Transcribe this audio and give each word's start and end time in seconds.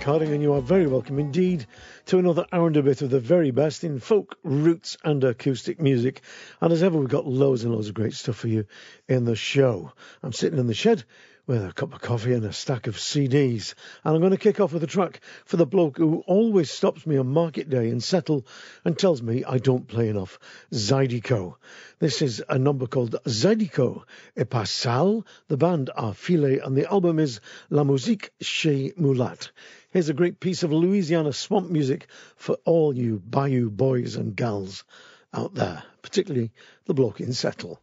Mike 0.00 0.06
Harding, 0.06 0.32
and 0.32 0.40
you 0.40 0.54
are 0.54 0.62
very 0.62 0.86
welcome 0.86 1.18
indeed 1.18 1.66
to 2.06 2.16
another 2.18 2.46
hour 2.50 2.68
and 2.68 2.76
a 2.78 2.82
bit 2.82 3.02
of 3.02 3.10
the 3.10 3.20
very 3.20 3.50
best 3.50 3.84
in 3.84 4.00
folk, 4.00 4.38
roots, 4.42 4.96
and 5.04 5.22
acoustic 5.22 5.78
music. 5.78 6.22
And 6.58 6.72
as 6.72 6.82
ever, 6.82 6.96
we've 6.98 7.06
got 7.06 7.26
loads 7.26 7.64
and 7.64 7.74
loads 7.74 7.88
of 7.88 7.94
great 7.94 8.14
stuff 8.14 8.36
for 8.36 8.48
you 8.48 8.64
in 9.10 9.26
the 9.26 9.36
show. 9.36 9.92
I'm 10.22 10.32
sitting 10.32 10.58
in 10.58 10.68
the 10.68 10.72
shed 10.72 11.04
with 11.50 11.66
a 11.66 11.72
cup 11.72 11.92
of 11.92 12.00
coffee 12.00 12.32
and 12.32 12.44
a 12.44 12.52
stack 12.52 12.86
of 12.86 12.96
CDs. 12.96 13.74
And 14.04 14.14
I'm 14.14 14.20
going 14.20 14.30
to 14.30 14.38
kick 14.38 14.60
off 14.60 14.72
with 14.72 14.84
a 14.84 14.86
track 14.86 15.20
for 15.44 15.56
the 15.56 15.66
bloke 15.66 15.96
who 15.96 16.22
always 16.28 16.70
stops 16.70 17.04
me 17.04 17.16
on 17.16 17.26
market 17.26 17.68
day 17.68 17.90
in 17.90 17.98
Settle 17.98 18.46
and 18.84 18.96
tells 18.96 19.20
me 19.20 19.42
I 19.42 19.58
don't 19.58 19.88
play 19.88 20.08
enough. 20.08 20.38
Zydeco. 20.72 21.56
This 21.98 22.22
is 22.22 22.40
a 22.48 22.56
number 22.56 22.86
called 22.86 23.16
Zydeco 23.26 24.04
et 24.36 24.48
Pas 24.48 24.70
Sale. 24.70 25.26
The 25.48 25.56
band 25.56 25.90
are 25.96 26.12
Filé 26.12 26.64
and 26.64 26.76
the 26.76 26.88
album 26.88 27.18
is 27.18 27.40
La 27.68 27.82
Musique 27.82 28.30
chez 28.40 28.92
Mulat. 28.92 29.50
Here's 29.90 30.08
a 30.08 30.14
great 30.14 30.38
piece 30.38 30.62
of 30.62 30.70
Louisiana 30.70 31.32
swamp 31.32 31.68
music 31.68 32.06
for 32.36 32.58
all 32.64 32.96
you 32.96 33.18
bayou 33.18 33.70
boys 33.70 34.14
and 34.14 34.36
gals 34.36 34.84
out 35.34 35.54
there, 35.54 35.82
particularly 36.00 36.52
the 36.84 36.94
bloke 36.94 37.20
in 37.20 37.32
Settle. 37.32 37.82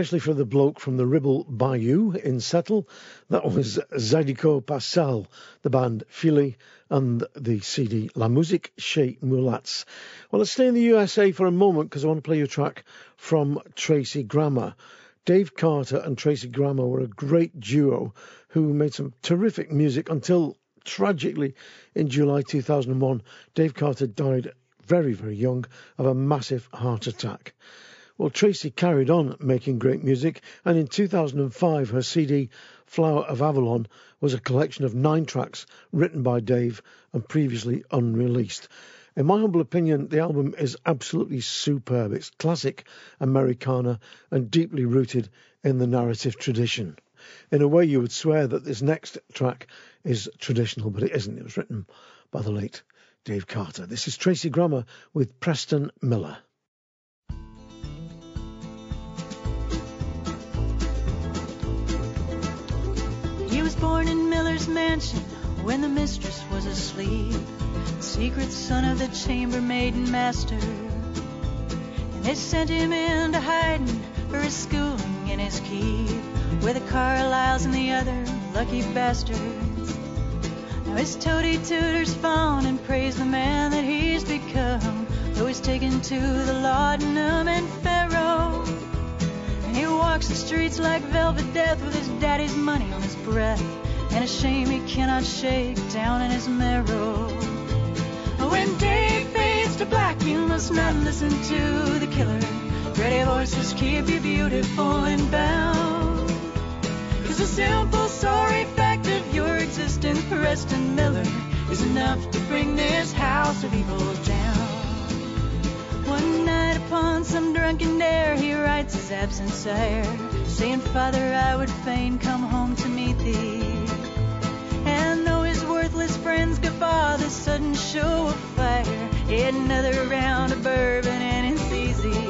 Especially 0.00 0.20
for 0.20 0.32
the 0.32 0.46
bloke 0.46 0.80
from 0.80 0.96
the 0.96 1.04
Ribble 1.04 1.44
Bayou 1.44 2.12
in 2.12 2.40
Settle. 2.40 2.88
That 3.28 3.44
was 3.44 3.78
Zydeco 3.92 4.64
Pas 4.64 4.82
Sale, 4.82 5.26
the 5.60 5.68
band 5.68 6.04
Filé, 6.10 6.56
and 6.88 7.22
the 7.34 7.60
CD 7.60 8.08
La 8.14 8.28
Musique 8.28 8.72
chez 8.78 9.18
Mulate's. 9.20 9.84
Well, 10.30 10.38
let's 10.38 10.52
stay 10.52 10.68
in 10.68 10.72
the 10.72 10.80
USA 10.80 11.32
for 11.32 11.46
a 11.46 11.50
moment 11.50 11.90
because 11.90 12.02
I 12.02 12.08
want 12.08 12.16
to 12.16 12.22
play 12.22 12.38
you 12.38 12.44
a 12.44 12.46
track 12.46 12.84
from 13.18 13.60
Tracy 13.74 14.22
Grammer. 14.22 14.74
Dave 15.26 15.54
Carter 15.54 15.98
and 15.98 16.16
Tracy 16.16 16.48
Grammer 16.48 16.86
were 16.86 17.00
a 17.00 17.06
great 17.06 17.60
duo 17.60 18.14
who 18.48 18.72
made 18.72 18.94
some 18.94 19.12
terrific 19.20 19.70
music 19.70 20.08
until 20.08 20.56
tragically 20.82 21.54
in 21.94 22.08
July 22.08 22.40
2001, 22.40 23.20
Dave 23.54 23.74
Carter 23.74 24.06
died 24.06 24.52
very, 24.82 25.12
very 25.12 25.36
young 25.36 25.66
of 25.98 26.06
a 26.06 26.14
massive 26.14 26.70
heart 26.72 27.06
attack. 27.06 27.52
Well, 28.20 28.28
Tracy 28.28 28.68
carried 28.68 29.08
on 29.08 29.38
making 29.40 29.78
great 29.78 30.04
music, 30.04 30.42
and 30.66 30.76
in 30.76 30.88
2005, 30.88 31.88
her 31.88 32.02
CD 32.02 32.50
Flower 32.84 33.22
of 33.22 33.40
Avalon 33.40 33.88
was 34.20 34.34
a 34.34 34.38
collection 34.38 34.84
of 34.84 34.94
nine 34.94 35.24
tracks 35.24 35.64
written 35.90 36.22
by 36.22 36.40
Dave 36.40 36.82
and 37.14 37.26
previously 37.26 37.82
unreleased. 37.90 38.68
In 39.16 39.24
my 39.24 39.40
humble 39.40 39.62
opinion, 39.62 40.08
the 40.08 40.18
album 40.18 40.54
is 40.58 40.76
absolutely 40.84 41.40
superb. 41.40 42.12
It's 42.12 42.28
classic 42.28 42.86
Americana 43.20 43.98
and 44.30 44.50
deeply 44.50 44.84
rooted 44.84 45.30
in 45.64 45.78
the 45.78 45.86
narrative 45.86 46.36
tradition. 46.36 46.98
In 47.50 47.62
a 47.62 47.68
way, 47.68 47.86
you 47.86 48.02
would 48.02 48.12
swear 48.12 48.46
that 48.46 48.66
this 48.66 48.82
next 48.82 49.16
track 49.32 49.66
is 50.04 50.28
traditional, 50.38 50.90
but 50.90 51.04
it 51.04 51.12
isn't. 51.12 51.38
It 51.38 51.44
was 51.44 51.56
written 51.56 51.86
by 52.30 52.42
the 52.42 52.52
late 52.52 52.82
Dave 53.24 53.46
Carter. 53.46 53.86
This 53.86 54.08
is 54.08 54.18
Tracy 54.18 54.50
Grammer 54.50 54.84
with 55.14 55.40
Preston 55.40 55.90
Miller. 56.02 56.36
Mansion 64.70 65.20
when 65.62 65.80
the 65.80 65.88
mistress 65.88 66.44
was 66.50 66.64
asleep, 66.64 67.34
secret 67.98 68.52
son 68.52 68.84
of 68.84 68.98
the 69.00 69.08
chambermaid 69.08 69.94
and 69.94 70.10
master. 70.12 70.54
And 70.54 72.24
they 72.24 72.34
sent 72.34 72.70
him 72.70 72.92
into 72.92 73.40
hiding 73.40 74.00
for 74.30 74.38
his 74.38 74.54
schooling 74.54 75.26
and 75.28 75.40
his 75.40 75.58
keep, 75.60 76.08
with 76.62 76.74
the 76.74 76.88
Carlyles 76.88 77.64
and 77.64 77.74
the 77.74 77.90
other 77.90 78.24
lucky 78.54 78.82
bastards. 78.94 79.96
Now 80.86 80.94
his 80.94 81.16
toady 81.16 81.58
tutors 81.58 82.14
fawn 82.14 82.64
and 82.64 82.82
praise 82.84 83.16
the 83.16 83.24
man 83.24 83.72
that 83.72 83.84
he's 83.84 84.22
become, 84.22 85.06
though 85.32 85.46
he's 85.46 85.60
taken 85.60 86.00
to 86.00 86.20
the 86.20 86.54
laudanum 86.54 87.48
and 87.48 87.68
faro. 87.82 88.64
And 89.64 89.76
he 89.76 89.86
walks 89.86 90.28
the 90.28 90.36
streets 90.36 90.78
like 90.78 91.02
velvet 91.02 91.52
death 91.52 91.82
with 91.84 91.94
his 91.94 92.08
daddy's 92.20 92.54
money 92.54 92.90
on 92.92 93.02
his 93.02 93.16
breath 93.16 93.79
and 94.12 94.24
a 94.24 94.26
shame 94.26 94.68
he 94.68 94.80
cannot 94.80 95.24
shake 95.24 95.76
down 95.92 96.22
in 96.22 96.30
his 96.30 96.48
marrow. 96.48 97.28
When 98.50 98.76
day 98.78 99.26
fades 99.32 99.76
to 99.76 99.86
black, 99.86 100.22
you 100.22 100.38
must 100.46 100.72
not 100.72 100.94
listen 100.96 101.30
to 101.30 101.98
the 101.98 102.08
killer. 102.08 102.40
Ready 102.98 103.24
voices 103.24 103.72
keep 103.74 104.08
you 104.08 104.20
beautiful 104.20 105.04
and 105.04 105.30
bound. 105.30 106.28
Cause 107.26 107.38
the 107.38 107.46
simple, 107.46 108.08
sorry 108.08 108.64
fact 108.76 109.06
of 109.06 109.34
your 109.34 109.56
existence, 109.56 110.22
Preston 110.24 110.96
Miller, 110.96 111.24
is 111.70 111.82
enough 111.82 112.30
to 112.32 112.40
bring 112.40 112.74
this 112.74 113.12
house 113.12 113.62
of 113.62 113.72
evil 113.72 114.14
down. 114.24 114.68
One 116.06 116.44
night 116.44 116.76
upon 116.76 117.24
some 117.24 117.52
drunken 117.52 117.98
dare, 117.98 118.34
he 118.34 118.54
writes 118.54 118.94
his 118.94 119.12
absent 119.12 119.50
sire, 119.50 120.04
saying, 120.46 120.80
Father, 120.80 121.32
I 121.32 121.54
would 121.54 121.70
fain 121.70 122.18
come 122.18 122.42
home 122.42 122.74
to 122.76 122.88
meet. 122.88 123.19
And 124.90 125.26
though 125.26 125.42
his 125.42 125.64
worthless 125.64 126.16
friends 126.16 126.58
guffaw 126.58 127.16
this 127.16 127.32
sudden 127.32 127.74
show 127.74 128.28
of 128.28 128.40
fire, 128.56 129.08
hit 129.28 129.54
another 129.54 130.04
round 130.08 130.52
of 130.52 130.62
bourbon 130.64 131.22
and 131.22 131.54
it's 131.54 131.72
easy. 131.72 132.26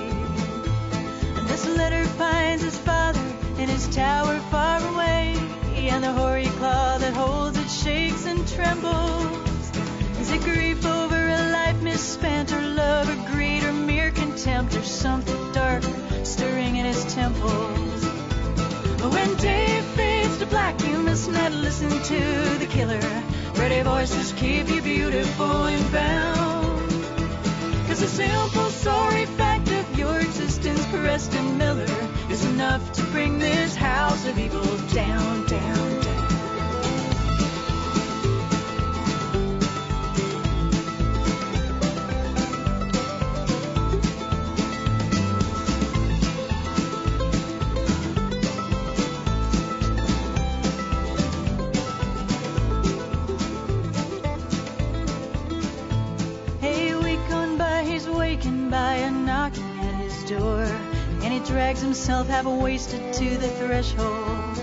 And 1.37 1.49
this 1.49 1.67
letter 1.67 2.05
finds 2.05 2.63
his 2.63 2.79
father 2.79 3.25
in 3.59 3.69
his 3.69 3.89
tower 3.89 4.39
far 4.51 4.79
away, 4.93 5.35
and 5.77 6.05
the 6.05 6.13
hoary 6.13 6.51
claw 6.59 6.99
that 6.99 7.15
holds 7.15 7.59
it 7.59 7.71
shakes 7.71 8.27
and 8.27 8.47
trembles. 8.47 9.71
Is 10.21 10.31
it 10.31 10.43
grief 10.43 10.85
over 10.85 11.17
a 11.17 11.51
life 11.51 11.81
misspent, 11.83 12.53
or 12.53 12.61
love, 12.61 13.09
or 13.09 13.33
greed, 13.33 13.65
or 13.65 13.73
mere 13.73 14.11
contempt, 14.11 14.77
or 14.77 14.83
something 14.83 15.53
darker 15.53 15.95
stirring 16.25 16.77
in 16.77 16.85
his 16.85 17.05
temples? 17.15 18.10
When 19.03 19.35
day 19.37 19.81
fades 19.97 20.39
to 20.39 20.47
black, 20.47 20.79
you 20.83 20.99
must 20.99 21.31
not 21.31 21.53
listen 21.53 21.89
to 21.89 22.59
the 22.59 22.67
killer. 22.67 23.01
Ready 23.55 23.81
voices 23.81 24.33
keep 24.33 24.69
you 24.69 24.83
beautiful 24.83 25.65
and 25.65 25.93
bound. 25.93 26.91
Cause 27.87 28.01
the 28.01 28.07
simple, 28.07 28.69
sorry 28.69 29.25
fact 29.25 29.69
of 29.71 29.99
your 29.99 30.21
existence, 30.21 30.85
Preston 30.87 31.57
Miller, 31.57 31.89
is 32.29 32.45
enough 32.45 32.93
to 32.93 33.03
bring 33.05 33.39
this 33.39 33.75
house 33.75 34.27
of 34.27 34.39
evil 34.39 34.77
down, 34.93 35.00
himself 62.21 62.45
half 62.45 62.61
wasted 62.63 63.13
to 63.15 63.39
the 63.39 63.49
threshold. 63.49 64.57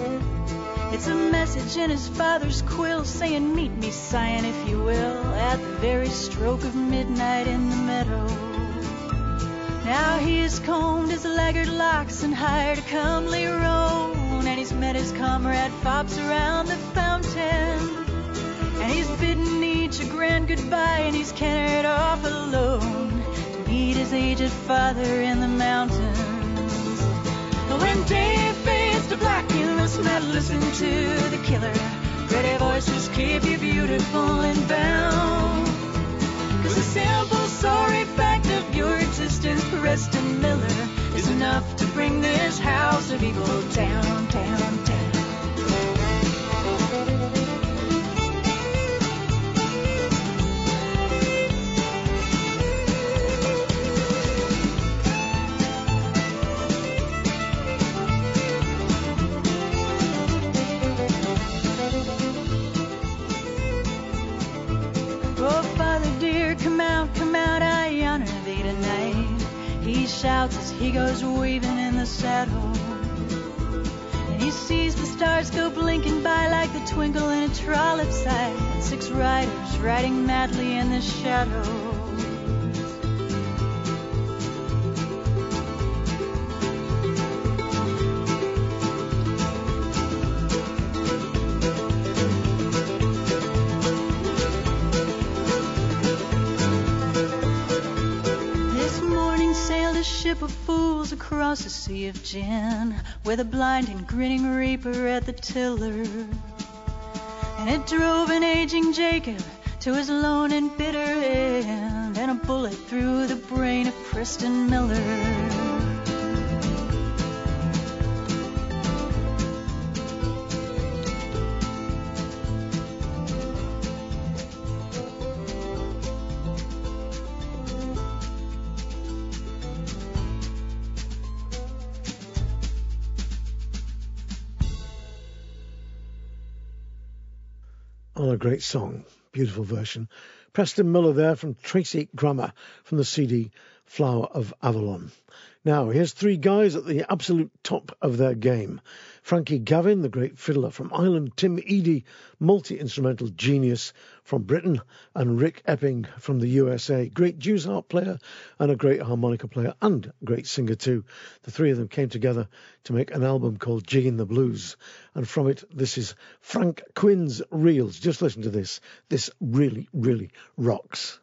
It's 0.94 1.07
a 1.07 1.15
message 1.15 1.75
in 1.77 1.89
his 1.89 2.07
father's 2.07 2.62
quill 2.62 3.04
saying, 3.04 3.56
Meet 3.56 3.75
me, 3.77 3.89
scion, 3.89 4.45
if 4.45 4.69
you 4.69 4.77
will, 4.77 5.25
at 5.33 5.57
the 5.57 5.77
very 5.77 6.09
stroke 6.09 6.63
of 6.63 6.75
midnight 6.75 7.48
in 7.48 7.69
the 7.69 7.75
meadow. 7.75 8.27
Now 9.86 10.18
he 10.19 10.42
has 10.42 10.59
combed 10.59 11.09
his 11.09 11.25
laggard 11.25 11.69
locks 11.69 12.21
and 12.24 12.36
hired 12.36 12.77
a 12.77 12.81
comely 12.81 13.48
roan, 13.48 14.45
and 14.45 14.60
he's 14.60 14.74
met 14.74 14.95
his 14.95 15.12
comrade 15.13 15.71
fops 15.81 16.18
around 16.19 16.68
the 16.68 16.75
fountain. 16.94 17.80
And 18.81 18.92
he's 18.92 19.10
bidden 19.19 19.63
each 19.63 20.00
a 20.00 20.06
grand 20.06 20.48
goodbye, 20.48 21.06
and 21.07 21.15
he's 21.15 21.31
carried 21.31 21.86
off 21.86 22.24
alone 22.24 23.24
to 23.53 23.72
meet 23.72 23.98
his 23.98 24.13
aged 24.13 24.51
father 24.51 25.22
in 25.22 25.39
the 25.39 25.48
mountains. 25.48 26.16
Day 28.08 28.54
to 29.10 29.18
black, 29.18 29.50
you 29.52 29.66
must 29.76 30.02
not 30.02 30.22
listen 30.24 30.60
to 30.60 31.30
the 31.30 31.42
killer. 31.44 31.74
Pretty 32.28 32.58
voices 32.58 33.10
keep 33.10 33.44
you 33.44 33.58
beautiful 33.58 34.42
and 34.42 34.68
bound. 34.68 35.68
Cause 36.64 36.76
the 36.76 36.82
simple, 36.82 37.48
sorry 37.48 38.04
fact 38.16 38.48
of 38.48 38.76
your 38.76 38.98
existence, 38.98 39.64
Preston 39.70 40.42
Miller, 40.42 40.88
is 41.16 41.30
enough 41.30 41.76
to 41.78 41.86
bring 41.88 42.22
this 42.22 42.60
house 42.60 43.12
of 43.12 43.24
evil 43.24 43.62
down, 43.72 44.26
down, 44.28 44.84
down. 44.84 44.87
Goes 70.98 71.24
weaving 71.24 71.77
in 71.77 71.96
the 71.96 72.08
saddle. 72.08 72.74
And 74.32 74.42
he 74.42 74.50
sees 74.50 74.96
the 74.96 75.06
stars 75.06 75.51
go 75.51 75.70
blinking 75.70 76.24
by 76.24 76.48
like 76.48 76.74
the 76.74 76.84
twinkle 76.92 77.30
in 77.30 77.51
a 77.51 77.54
trollop's 77.54 78.25
eye. 78.25 78.80
Six 78.80 79.12
riders 79.12 79.77
riding 79.77 80.25
madly 80.25 80.75
in 80.75 80.89
the 80.89 81.01
shadows. 81.01 81.87
Across 101.58 101.66
a 101.66 101.70
sea 101.70 102.08
of 102.08 102.24
gin, 102.24 102.96
with 103.26 103.40
a 103.40 103.46
blind 103.46 103.90
and 103.90 104.06
grinning 104.06 104.54
reaper 104.54 105.08
at 105.08 105.26
the 105.26 105.34
tiller. 105.34 106.06
And 107.58 107.70
it 107.70 107.88
drove 107.88 108.30
an 108.30 108.44
aging 108.44 108.94
Jacob 108.94 109.42
to 109.80 109.94
his 109.96 110.10
lone 110.10 110.52
and 110.52 110.76
bitter 110.78 111.00
end, 111.00 112.18
and 112.18 112.32
a 112.32 112.36
bullet 112.46 112.76
through 112.76 113.28
the 113.28 113.36
brain 113.36 113.88
of 113.88 113.96
Preston 114.06 114.70
Miller. 114.70 115.47
On 138.19 138.29
a 138.29 138.38
great 138.38 138.63
song. 138.63 139.05
Beautiful 139.31 139.63
version. 139.63 140.09
Preston 140.53 140.91
Miller 140.91 141.13
there 141.13 141.36
from 141.36 141.55
Tracy 141.62 142.09
Grammer 142.15 142.51
from 142.83 142.97
the 142.97 143.05
CD 143.05 143.51
Flower 143.88 144.25
of 144.25 144.53
Avalon. 144.62 145.12
Now, 145.63 145.89
here's 145.89 146.13
three 146.13 146.38
guys 146.38 146.75
at 146.75 146.86
the 146.86 147.12
absolute 147.12 147.51
top 147.63 147.98
of 148.01 148.17
their 148.17 148.36
game. 148.36 148.79
Frankie 149.24 149.60
Gavin, 149.60 150.01
the 150.01 150.08
great 150.08 150.38
fiddler 150.38 150.72
from 150.72 150.94
Ireland, 150.94 151.34
Tim 151.36 151.58
Edey, 151.58 152.03
multi-instrumental 152.39 153.29
genius 153.29 153.94
from 154.24 154.44
Britain, 154.44 154.82
and 155.15 155.41
Rick 155.41 155.63
Epping 155.65 156.06
from 156.20 156.39
the 156.39 156.48
USA, 156.48 157.10
great 157.10 157.39
Jews 157.39 157.65
harp 157.65 157.89
player 157.89 158.20
and 158.60 158.72
a 158.72 158.75
great 158.75 159.01
harmonica 159.01 159.48
player 159.48 159.74
and 159.82 160.12
great 160.24 160.48
singer 160.48 160.75
too. 160.75 161.03
The 161.44 161.51
three 161.51 161.72
of 161.72 161.77
them 161.77 161.88
came 161.88 162.10
together 162.10 162.48
to 162.86 162.94
make 162.94 163.12
an 163.12 163.24
album 163.24 163.58
called 163.58 163.88
Jigging 163.88 164.17
the 164.17 164.25
Blues, 164.25 164.77
and 165.15 165.27
from 165.27 165.48
it, 165.48 165.63
this 165.75 165.98
is 165.98 166.13
Frank 166.39 166.82
Quinn's 166.94 167.41
Reels. 167.51 168.00
Just 168.00 168.22
listen 168.22 168.44
to 168.44 168.50
this. 168.50 168.79
This 169.10 169.29
really, 169.41 169.89
really 169.91 170.32
rocks. 170.56 171.20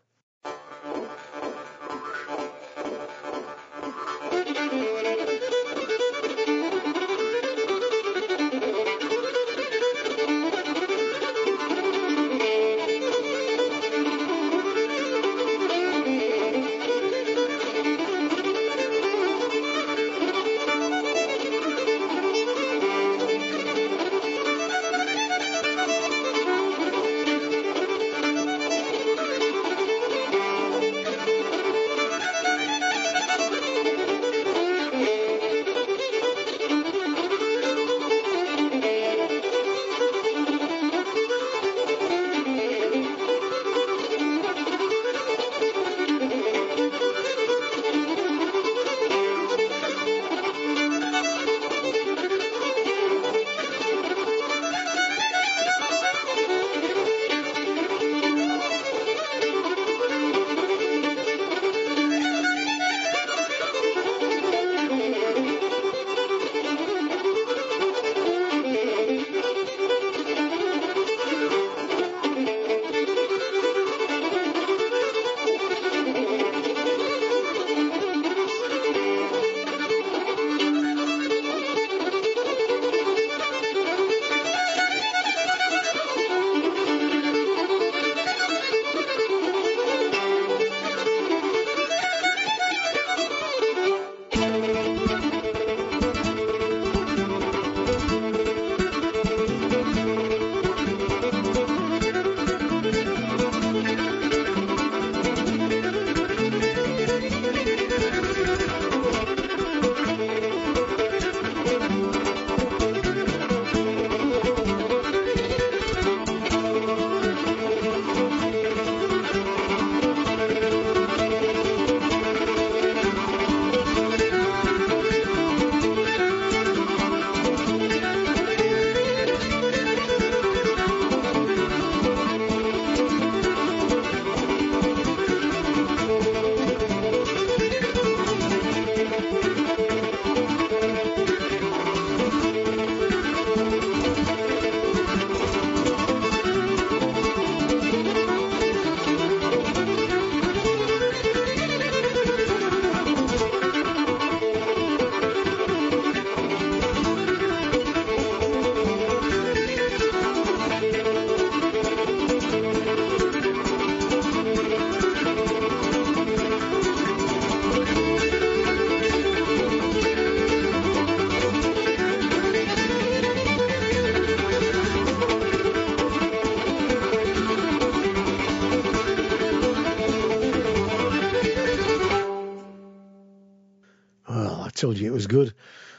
Was 185.24 185.28
good. 185.28 185.54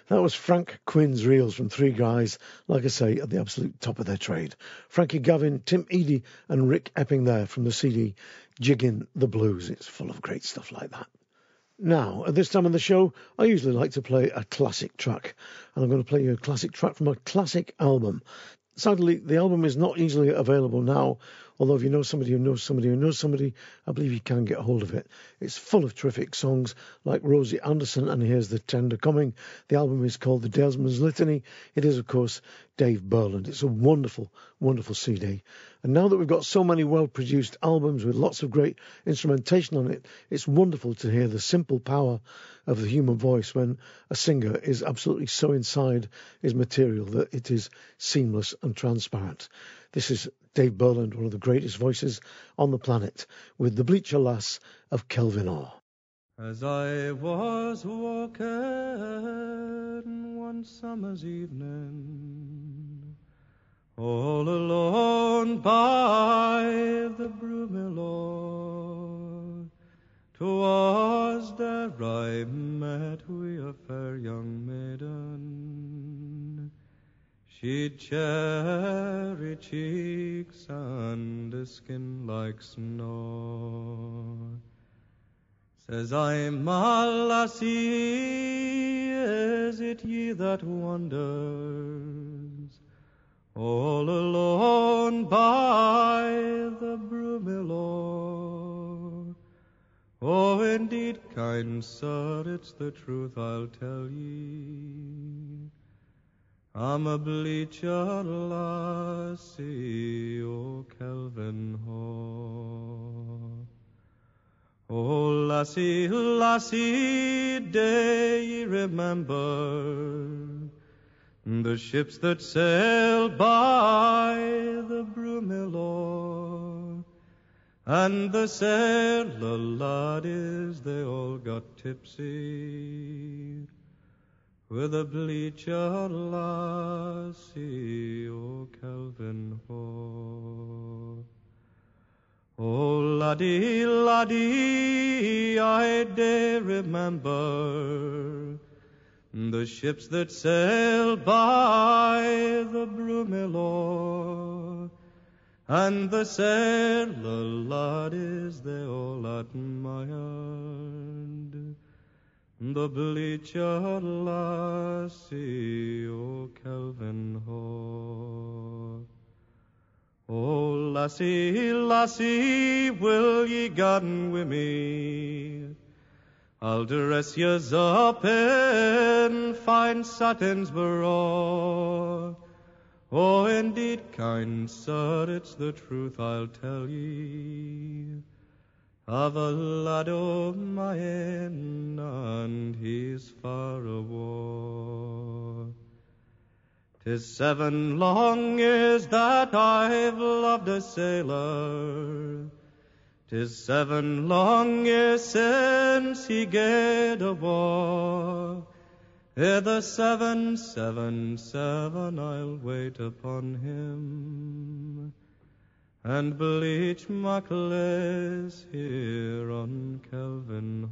That 0.09 0.21
was 0.21 0.35
Frank 0.35 0.79
Quinn's 0.85 1.25
reels 1.25 1.55
from 1.55 1.67
three 1.67 1.89
guys, 1.89 2.37
like 2.67 2.85
I 2.85 2.89
say, 2.89 3.17
at 3.17 3.27
the 3.27 3.39
absolute 3.39 3.81
top 3.81 3.97
of 3.97 4.05
their 4.05 4.17
trade. 4.17 4.53
Frankie 4.87 5.17
Gavin, 5.17 5.63
Tim 5.65 5.85
Edey, 5.85 6.21
and 6.47 6.69
Rick 6.69 6.91
Epping 6.95 7.23
there 7.23 7.47
from 7.47 7.63
the 7.63 7.71
CD 7.71 8.13
Jigging 8.61 9.07
the 9.15 9.27
Blues. 9.27 9.71
It's 9.71 9.87
full 9.87 10.11
of 10.11 10.21
great 10.21 10.43
stuff 10.43 10.71
like 10.71 10.91
that. 10.91 11.07
Now, 11.79 12.25
at 12.27 12.35
this 12.35 12.49
time 12.49 12.67
of 12.67 12.71
the 12.71 12.77
show, 12.77 13.13
I 13.39 13.45
usually 13.45 13.73
like 13.73 13.93
to 13.93 14.03
play 14.03 14.29
a 14.29 14.43
classic 14.43 14.95
track, 14.95 15.33
and 15.73 15.83
I'm 15.83 15.89
going 15.89 16.03
to 16.03 16.07
play 16.07 16.21
you 16.21 16.33
a 16.33 16.37
classic 16.37 16.71
track 16.71 16.93
from 16.93 17.07
a 17.07 17.15
classic 17.15 17.73
album. 17.79 18.21
Sadly, 18.75 19.15
the 19.15 19.37
album 19.37 19.65
is 19.65 19.75
not 19.75 19.97
easily 19.97 20.29
available 20.29 20.83
now, 20.83 21.17
Although 21.57 21.75
if 21.75 21.83
you 21.83 21.89
know 21.89 22.03
somebody 22.03 22.31
who 22.31 22.37
knows 22.37 22.63
somebody 22.63 22.89
who 22.89 22.97
knows 22.97 23.17
somebody, 23.17 23.53
I 23.87 23.93
believe 23.93 24.11
you 24.11 24.19
can 24.19 24.43
get 24.43 24.57
hold 24.57 24.83
of 24.83 24.93
it. 24.93 25.07
It's 25.39 25.57
full 25.57 25.85
of 25.85 25.95
terrific 25.95 26.35
songs 26.35 26.75
like 27.05 27.21
Rosie 27.23 27.61
Anderson 27.61 28.09
and 28.09 28.21
Here's 28.21 28.49
the 28.49 28.59
Tender 28.59 28.97
Coming. 28.97 29.33
The 29.69 29.77
album 29.77 30.03
is 30.03 30.17
called 30.17 30.41
The 30.41 30.49
Dalesman's 30.49 30.99
Litany. 30.99 31.43
It 31.73 31.85
is, 31.85 31.97
of 31.97 32.07
course, 32.07 32.41
Dave 32.75 33.01
Burland. 33.01 33.47
It's 33.47 33.63
a 33.63 33.67
wonderful, 33.67 34.33
wonderful 34.59 34.95
CD. 34.95 35.43
And 35.81 35.93
now 35.93 36.09
that 36.09 36.17
we've 36.17 36.27
got 36.27 36.43
so 36.43 36.61
many 36.63 36.83
well 36.83 37.07
produced 37.07 37.55
albums 37.63 38.03
with 38.03 38.15
lots 38.15 38.43
of 38.43 38.51
great 38.51 38.77
instrumentation 39.05 39.77
on 39.77 39.91
it, 39.91 40.05
it's 40.29 40.47
wonderful 40.47 40.95
to 40.95 41.09
hear 41.09 41.29
the 41.29 41.39
simple 41.39 41.79
power 41.79 42.19
of 42.67 42.81
the 42.81 42.87
human 42.87 43.15
voice 43.15 43.55
when 43.55 43.77
a 44.09 44.15
singer 44.15 44.57
is 44.57 44.83
absolutely 44.83 45.27
so 45.27 45.53
inside 45.53 46.09
his 46.41 46.53
material 46.53 47.05
that 47.05 47.33
it 47.33 47.49
is 47.49 47.69
seamless 47.97 48.55
and 48.61 48.75
transparent. 48.75 49.47
This 49.93 50.11
is 50.11 50.27
Dave 50.55 50.77
Burland, 50.77 51.13
one 51.13 51.25
of 51.25 51.31
the 51.31 51.37
greatest 51.37 51.75
voices 51.75 52.21
on 52.57 52.71
the 52.71 52.79
planet, 52.79 53.27
with 53.57 53.75
the 53.75 53.83
Bleacher 53.83 54.17
Lass 54.17 54.61
of 54.89 55.09
Kelvinhaugh. 55.09 55.73
As 56.39 56.63
I 56.63 57.11
was 57.11 57.85
walking 57.85 58.45
one 60.37 60.63
summer's 60.63 61.25
evening, 61.25 63.17
all 63.97 64.47
alone 64.47 65.59
by 65.59 66.63
the 67.17 67.27
Broomielaw, 67.27 68.05
twas 70.35 71.53
there 71.57 71.91
I 72.01 72.45
met 72.45 73.29
with 73.29 73.59
a 73.59 73.75
fair 73.87 74.15
young 74.15 74.65
maiden 74.65 75.54
She'd 77.65 77.97
cherry 77.97 79.55
cheeks 79.55 80.67
and 80.69 81.51
a 81.51 81.65
skin 81.65 82.27
like 82.27 82.61
snow. 82.61 84.37
Says 85.87 86.13
I, 86.13 86.51
my 86.51 87.07
lassie, 87.07 89.09
is 89.09 89.81
it 89.81 90.05
ye 90.05 90.33
that 90.33 90.63
wanders 90.63 91.15
all 93.55 94.11
alone 94.11 95.25
by 95.25 96.69
the 96.79 96.99
Broomielaw? 97.09 97.73
Oh, 100.21 100.61
indeed, 100.61 101.19
kind 101.33 101.83
sir, 101.83 102.43
it's 102.45 102.73
the 102.73 102.91
truth 102.91 103.39
I'll 103.39 103.65
tell 103.65 104.07
ye. 104.07 105.71
I'm 106.77 107.07
a 107.07 107.17
bleacher 107.17 108.21
lassie, 108.21 109.63
O 110.43 110.85
Kelvinhaugh. 110.99 111.79
Oh, 114.89 115.29
lassie, 115.47 116.09
lassie, 116.09 117.61
day 117.61 118.43
ye 118.43 118.65
remember 118.65 120.67
the 121.45 121.77
ships 121.77 122.17
that 122.17 122.41
sailed 122.41 123.37
by 123.37 124.35
the 124.89 125.07
Broomielaw, 125.15 127.05
and 127.85 128.33
the 128.33 128.47
sailor 128.47 129.57
laddies, 129.57 130.81
they 130.81 131.03
all 131.03 131.37
got 131.37 131.77
tipsy 131.77 133.65
with 134.69 134.95
a 134.95 135.05
bleacher 135.05 136.09
lassie, 136.09 137.59
O 138.29 138.67
Kelvinhaugh. 138.81 140.25
Oh, 142.57 142.99
laddie, 143.19 143.85
laddie, 143.85 145.59
I 145.59 146.05
dare 146.05 146.61
remember 146.61 148.57
the 149.33 149.65
ships 149.65 150.07
that 150.07 150.31
sailed 150.31 151.25
by 151.25 152.21
the 152.71 152.87
Broomielaw, 152.87 154.89
and 155.67 156.09
the 156.09 156.23
sailor 156.23 157.43
laddies 157.73 158.61
they 158.61 158.85
all 158.85 159.25
admired. 159.39 160.05
The 162.73 162.89
bleacher 162.89 163.99
lassie, 164.01 165.37
O 166.07 166.49
Kelvinhaugh. 166.63 167.43
O 170.27 170.33
oh, 170.33 170.71
lassie, 170.91 171.71
lassie, 171.73 172.89
will 172.89 173.45
ye 173.45 173.69
garden 173.69 174.31
wi' 174.31 174.45
me? 174.45 175.75
I'll 176.59 176.85
dress 176.85 177.37
yous 177.37 177.71
up 177.71 178.25
in 178.25 179.53
fine 179.53 180.03
satins 180.03 180.71
bra. 180.71 182.33
Oh, 183.11 183.45
indeed, 183.45 184.11
kind 184.11 184.67
sir, 184.67 185.27
it's 185.29 185.53
the 185.53 185.71
truth 185.71 186.19
I'll 186.19 186.47
tell 186.47 186.89
ye. 186.89 188.23
I've 189.07 189.35
a 189.35 189.51
lad 189.51 190.09
o' 190.09 190.51
mine, 190.53 191.99
and 191.99 192.75
he's 192.75 193.29
far 193.29 193.85
awa'. 193.85 195.67
Tis 197.03 197.23
seven 197.23 197.99
long 197.99 198.57
years 198.57 199.05
that 199.07 199.53
I've 199.53 200.17
loved 200.17 200.67
a 200.69 200.81
sailor. 200.81 202.49
Tis 203.29 203.63
seven 203.63 204.27
long 204.27 204.87
years 204.87 205.23
since 205.23 206.25
he 206.25 206.47
gaed 206.47 207.21
awa'. 207.21 208.63
I' 209.37 209.59
the 209.59 209.81
seven, 209.81 210.57
seven, 210.57 211.37
seven 211.37 212.17
I'll 212.17 212.57
wait 212.57 212.99
upon 212.99 213.53
him 213.53 215.13
and 216.05 216.37
bleach 216.37 217.09
my 217.09 217.41
claes 217.41 218.67
here 218.71 219.51
on 219.51 219.99
Kelvinhaugh. 220.11 220.91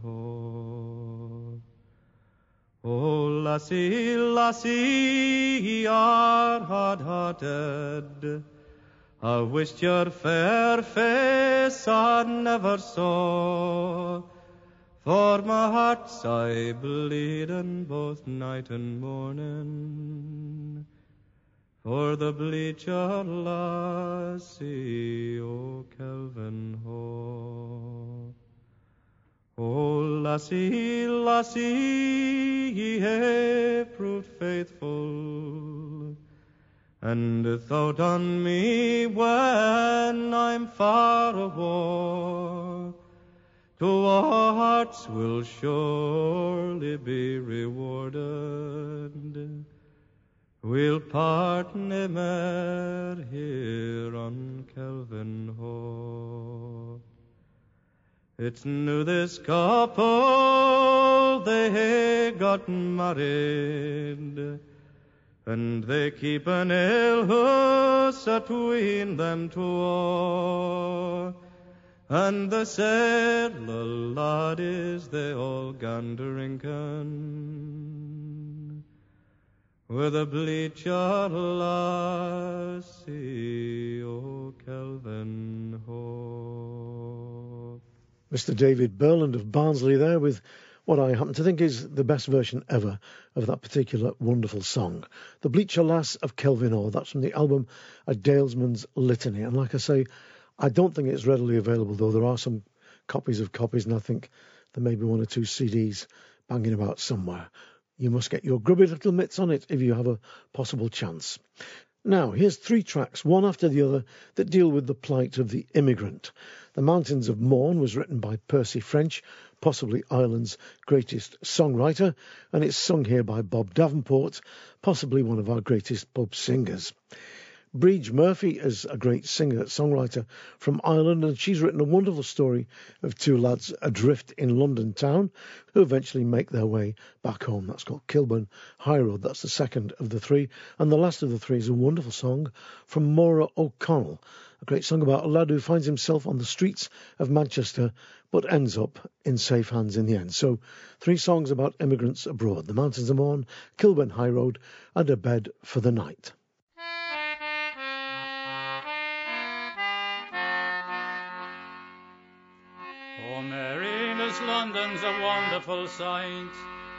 Oh, 2.84 3.26
lassie, 3.45 4.17
lassie, 4.17 5.60
ye 5.62 5.86
are 5.86 6.62
hard-hearted. 6.62 8.43
I 9.21 9.41
wished 9.41 9.84
your 9.84 10.10
fair 10.10 10.82
face 10.82 11.88
I 11.88 12.23
never 12.23 12.80
saw. 12.80 14.23
For 15.04 15.43
my 15.43 15.69
heart's 15.71 16.26
I 16.26 16.73
bleedin' 16.73 17.86
both 17.86 18.26
night 18.26 18.71
and 18.71 18.99
morning. 18.99 20.88
For 21.83 22.15
the 22.15 22.31
bleacher 22.31 23.25
lassie, 23.25 24.57
O 25.41 25.83
Kelvinhaugh. 25.99 26.83
Oh, 29.57 29.97
lassie, 30.23 31.07
lassie, 31.09 32.71
ye 32.73 32.99
have 32.99 33.97
proved 33.97 34.27
faithful, 34.39 36.15
and 37.01 37.61
thought 37.63 37.99
on 37.99 38.41
me 38.41 39.05
when 39.07 40.33
I'm 40.33 40.67
far 40.69 41.35
awa'. 41.35 42.93
To 43.79 44.05
our 44.05 44.53
hearts 44.53 45.09
will 45.09 45.43
surely 45.43 46.95
be 46.95 47.39
rewarded. 47.39 48.23
We'll 50.65 51.02
part 51.02 51.76
mair 51.76 53.17
here 53.30 54.15
on 54.15 54.65
Kelvinhaugh. 54.73 57.02
It's 58.39 58.63
new 58.63 59.04
this 59.04 59.39
couple, 59.39 61.41
they 61.41 62.34
got 62.39 62.69
married, 62.69 64.62
and 65.45 65.84
they 65.84 66.12
keep 66.12 66.47
an 66.47 66.71
ale 66.71 67.28
house 67.28 68.26
atween 68.26 69.17
them 69.17 69.49
twa. 69.49 71.34
And 72.08 72.49
the 72.49 72.63
sailor 72.63 73.84
laddies, 73.84 75.10
they 75.10 75.34
all 75.34 75.73
gone 75.73 76.15
drinking 76.15 78.12
with 79.93 80.15
a 80.15 80.25
bleacher 80.25 81.29
lassie, 81.29 82.82
O 84.01 84.51
Kelvinhaugh. 84.65 85.79
Mr. 88.34 88.56
David 88.56 88.97
Burland 88.97 89.36
of 89.36 89.51
Barnsley 89.51 89.97
there 89.97 90.19
with 90.19 90.41
what 90.86 90.99
I 90.99 91.10
happen 91.10 91.36
to 91.36 91.43
think 91.43 91.62
is 91.62 91.88
the 91.88 92.03
best 92.03 92.25
version 92.25 92.65
ever 92.67 92.99
of 93.36 93.45
that 93.45 93.62
particular 93.62 94.13
wonderful 94.19 94.63
song. 94.63 95.06
The 95.41 95.49
Bleacher 95.49 95.84
Lass 95.84 96.15
of 96.15 96.36
Kelvinhaugh. 96.36 96.91
That's 96.91 97.12
from 97.12 97.21
the 97.21 97.34
album 97.34 97.67
A 98.08 98.15
Dalesman's 98.15 98.88
Litany. 98.95 99.43
And 99.43 99.56
like 99.56 99.75
I 99.75 99.77
say, 99.77 100.06
I 100.58 100.69
don't 100.69 100.95
think 100.95 101.10
it's 101.10 101.27
readily 101.27 101.58
available, 101.58 101.93
though. 101.93 102.12
There 102.12 102.25
are 102.25 102.39
some 102.39 102.63
copies 103.06 103.39
of 103.41 103.51
copies, 103.51 103.86
and 103.86 103.93
I 103.93 103.99
think 103.99 104.32
there 104.73 104.84
may 104.84 104.95
be 104.95 105.06
one 105.06 105.21
or 105.21 105.25
two 105.25 105.41
CDs 105.41 106.08
banging 106.49 106.73
about 106.73 106.99
somewhere. 106.99 107.47
You 108.03 108.11
must 108.11 108.29
get 108.29 108.43
your 108.43 108.59
grubby 108.59 108.85
little 108.85 109.13
mitts 109.13 109.39
on 109.39 109.49
it 109.49 109.65
if 109.69 109.79
you 109.81 109.93
have 109.93 110.07
a 110.07 110.19
possible 110.51 110.89
chance. 110.89 111.39
Now, 112.03 112.31
here's 112.31 112.57
three 112.57 112.83
tracks, 112.83 113.23
one 113.23 113.45
after 113.45 113.69
the 113.69 113.81
other, 113.83 114.03
that 114.35 114.49
deal 114.49 114.69
with 114.69 114.87
the 114.87 114.93
plight 114.93 115.37
of 115.37 115.49
the 115.49 115.65
immigrant. 115.73 116.33
The 116.73 116.81
Mountains 116.81 117.29
of 117.29 117.39
Mourne 117.39 117.79
was 117.79 117.95
written 117.95 118.19
by 118.19 118.35
Percy 118.49 118.81
French, 118.81 119.23
possibly 119.61 120.03
Ireland's 120.11 120.57
greatest 120.85 121.37
songwriter, 121.45 122.13
and 122.51 122.61
it's 122.61 122.75
sung 122.75 123.05
here 123.05 123.23
by 123.23 123.41
Bob 123.41 123.73
Davenport, 123.73 124.41
possibly 124.81 125.23
one 125.23 125.39
of 125.39 125.49
our 125.49 125.61
greatest 125.61 126.13
pub 126.13 126.35
singers. 126.35 126.91
Briege 127.75 128.12
Murphy 128.12 128.59
is 128.59 128.86
a 128.86 128.97
great 128.97 129.25
singer 129.25 129.63
songwriter 129.63 130.27
from 130.59 130.79
Ireland, 130.83 131.23
and 131.23 131.36
she's 131.36 131.59
written 131.59 131.81
a 131.81 131.83
wonderful 131.86 132.21
story 132.21 132.67
of 133.01 133.15
two 133.15 133.36
lads 133.36 133.73
adrift 133.81 134.31
in 134.33 134.59
London 134.59 134.93
town 134.93 135.31
who 135.73 135.81
eventually 135.81 136.23
make 136.23 136.51
their 136.51 136.67
way 136.67 136.93
back 137.23 137.45
home. 137.45 137.65
That's 137.65 137.83
called 137.83 138.05
Kilburn 138.05 138.47
High 138.77 138.99
Road. 138.99 139.23
That's 139.23 139.41
the 139.41 139.49
second 139.49 139.91
of 139.93 140.09
the 140.09 140.19
three. 140.19 140.49
And 140.77 140.91
the 140.91 140.99
last 140.99 141.23
of 141.23 141.31
the 141.31 141.39
three 141.39 141.57
is 141.57 141.67
a 141.67 141.73
wonderful 141.73 142.12
song 142.12 142.51
from 142.86 143.15
Maura 143.15 143.47
O'Connell, 143.57 144.21
a 144.62 144.65
great 144.65 144.86
song 144.86 145.01
about 145.01 145.25
a 145.25 145.27
lad 145.27 145.49
who 145.49 145.59
finds 145.59 145.88
himself 145.88 146.27
on 146.27 146.38
the 146.38 146.45
streets 146.45 146.91
of 147.17 147.31
Manchester 147.31 147.91
but 148.29 148.53
ends 148.53 148.77
up 148.77 149.09
in 149.25 149.39
safe 149.39 149.69
hands 149.69 149.97
in 149.97 150.05
the 150.05 150.15
end. 150.15 150.36
So, 150.36 150.59
three 150.99 151.17
songs 151.17 151.49
about 151.49 151.73
immigrants 151.79 152.27
abroad 152.27 152.67
The 152.67 152.75
Mountains 152.75 153.09
of 153.09 153.17
Mourne, 153.17 153.47
Kilburn 153.77 154.12
High 154.12 154.29
Road, 154.29 154.59
and 154.95 155.09
A 155.09 155.17
Bed 155.17 155.49
for 155.63 155.79
the 155.79 155.91
Night. 155.91 156.33
Oh, 163.31 163.41
Mary, 163.41 164.13
this 164.17 164.41
London's 164.41 165.01
a 165.01 165.21
wonderful 165.21 165.88
sight, 165.88 166.51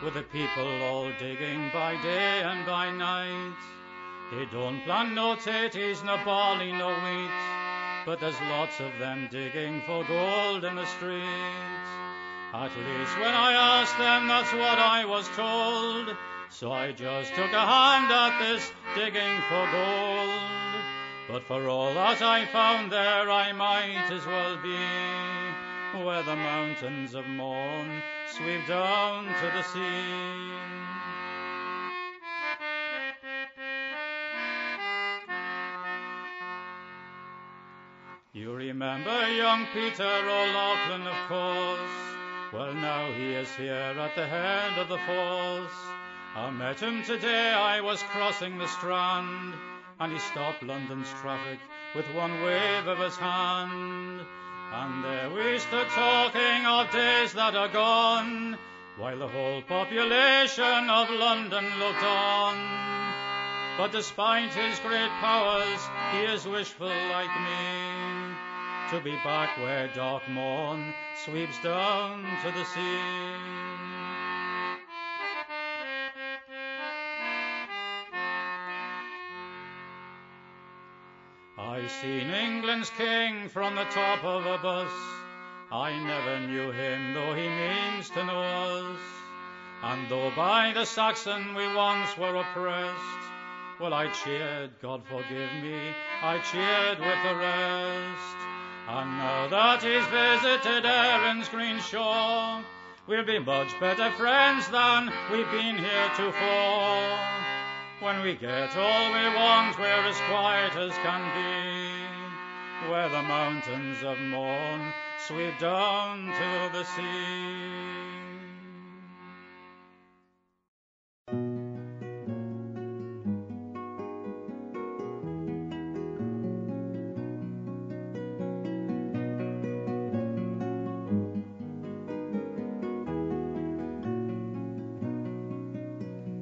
with 0.03 0.15
the 0.15 0.23
people 0.23 0.83
all 0.85 1.13
digging 1.19 1.71
by 1.71 2.01
day 2.01 2.41
and 2.43 2.65
by 2.65 2.91
night. 2.91 3.55
They 4.33 4.47
don't 4.47 4.83
plant 4.85 5.13
no 5.13 5.37
tatties, 5.37 6.03
no 6.03 6.17
barley, 6.25 6.73
no 6.73 6.89
wheat, 6.89 8.07
but 8.07 8.21
there's 8.21 8.41
lots 8.49 8.81
of 8.81 8.99
them 8.99 9.29
digging 9.31 9.83
for 9.87 10.03
gold 10.05 10.65
in 10.65 10.77
the 10.77 10.87
streets. 10.87 11.91
At 12.55 12.73
least 12.75 13.19
when 13.19 13.35
I 13.35 13.53
asked 13.53 13.99
them, 13.99 14.27
that's 14.27 14.53
what 14.55 14.79
I 14.79 15.05
was 15.05 15.29
told. 15.37 16.17
So 16.49 16.73
I 16.73 16.93
just 16.93 17.35
took 17.35 17.53
a 17.53 17.67
hand 17.67 18.11
at 18.11 18.39
this 18.39 18.73
digging 18.95 19.43
for 19.51 19.69
gold. 19.71 20.41
But 21.29 21.43
for 21.45 21.69
all 21.69 21.93
that 21.93 22.23
I 22.23 22.47
found 22.47 22.91
there, 22.91 23.31
I 23.31 23.53
might 23.53 24.11
as 24.11 24.25
well 24.27 24.57
be 24.63 25.44
where 26.03 26.23
the 26.23 26.35
mountains 26.35 27.15
of 27.15 27.27
Mourne 27.27 28.03
sweep 28.27 28.67
down 28.67 29.27
to 29.27 29.53
the 29.55 29.63
sea. 29.63 30.51
You 38.33 38.53
remember 38.53 39.29
young 39.29 39.67
Peter 39.73 40.03
O'Loughlin, 40.03 41.07
of 41.07 41.29
course. 41.29 41.91
Well, 42.53 42.75
now 42.75 43.13
he 43.13 43.35
is 43.35 43.49
here 43.55 43.73
at 43.73 44.17
the 44.17 44.27
head 44.27 44.77
of 44.77 44.89
the 44.89 44.99
force. 44.99 45.79
I 46.35 46.51
met 46.51 46.81
him 46.81 47.05
today, 47.05 47.53
I 47.53 47.81
was 47.81 48.03
crossing 48.11 48.59
the 48.59 48.67
Strand, 48.67 49.55
and 50.01 50.13
he 50.13 50.19
stopped 50.19 50.65
London's 50.65 51.09
traffic 51.21 51.61
with 51.95 52.07
one 52.15 52.43
wave 52.43 52.89
of 52.89 52.99
his 52.99 53.17
hand. 53.17 54.27
And 54.77 55.05
there 55.05 55.31
we 55.31 55.59
stood 55.61 55.87
talking 55.91 56.67
of 56.67 56.91
days 56.91 57.33
that 57.35 57.55
are 57.55 57.69
gone, 57.69 58.59
while 58.97 59.19
the 59.19 59.29
whole 59.29 59.63
population 59.63 60.91
of 60.91 61.09
London 61.11 61.65
looked 61.79 62.03
on. 62.03 62.57
But 63.79 63.93
despite 63.93 64.53
his 64.53 64.79
great 64.81 65.11
powers, 65.21 65.81
he 66.13 66.23
is 66.23 66.47
wishful 66.47 66.89
like 66.89 67.31
me 67.41 68.35
to 68.91 69.01
be 69.01 69.17
back 69.25 69.57
where 69.59 69.89
dark 69.95 70.29
Mourne 70.29 70.93
sweeps 71.25 71.63
down 71.63 72.23
to 72.43 72.51
the 72.51 72.65
sea. 72.65 73.64
I 81.85 81.87
seen 81.87 82.31
England's 82.31 82.89
king 82.97 83.51
from 83.51 83.75
the 83.75 83.85
top 83.85 84.25
of 84.25 84.47
a 84.47 84.57
bus. 84.57 84.91
I 85.71 85.93
never 85.93 86.41
knew 86.41 86.71
him, 86.71 87.13
though 87.13 87.35
he 87.35 87.47
means 87.47 88.09
to 88.11 88.25
know 88.25 88.41
us. 88.41 89.01
And 89.83 90.09
though 90.09 90.33
by 90.35 90.73
the 90.73 90.87
Saxon 90.87 91.55
we 91.55 91.67
once 91.75 92.17
were 92.17 92.37
oppressed, 92.37 93.23
well, 93.79 93.93
I 93.93 94.09
cheered, 94.09 94.71
God 94.81 95.03
forgive 95.05 95.53
me, 95.63 95.93
I 96.23 96.39
cheered 96.39 97.01
with 97.01 97.21
the 97.23 97.37
rest. 97.37 98.37
And 98.89 99.19
now 99.19 99.49
that 99.49 99.83
he's 99.83 100.07
visited 100.07 100.87
Erin's 100.87 101.51
green 101.51 101.81
shore, 101.81 102.65
we'll 103.07 103.27
be 103.27 103.41
much 103.41 103.79
better 103.79 104.11
friends 104.13 104.67
than 104.69 105.13
we've 105.31 105.51
been 105.51 105.77
heretofore. 105.77 107.45
When 108.01 108.23
we 108.23 108.35
get 108.35 108.77
all 108.77 109.13
we 109.13 109.35
want, 109.35 109.79
we're 109.79 109.87
as 109.87 110.21
quiet 110.29 110.77
as 110.77 110.93
can 110.99 111.23
be, 111.33 111.64
where 112.89 113.09
the 113.09 113.23
mountains 113.23 114.03
of 114.03 114.19
Mourne 114.21 114.93
sweep 115.27 115.59
down 115.59 116.27
to 116.27 116.79
the 116.79 116.85
sea. 116.85 117.85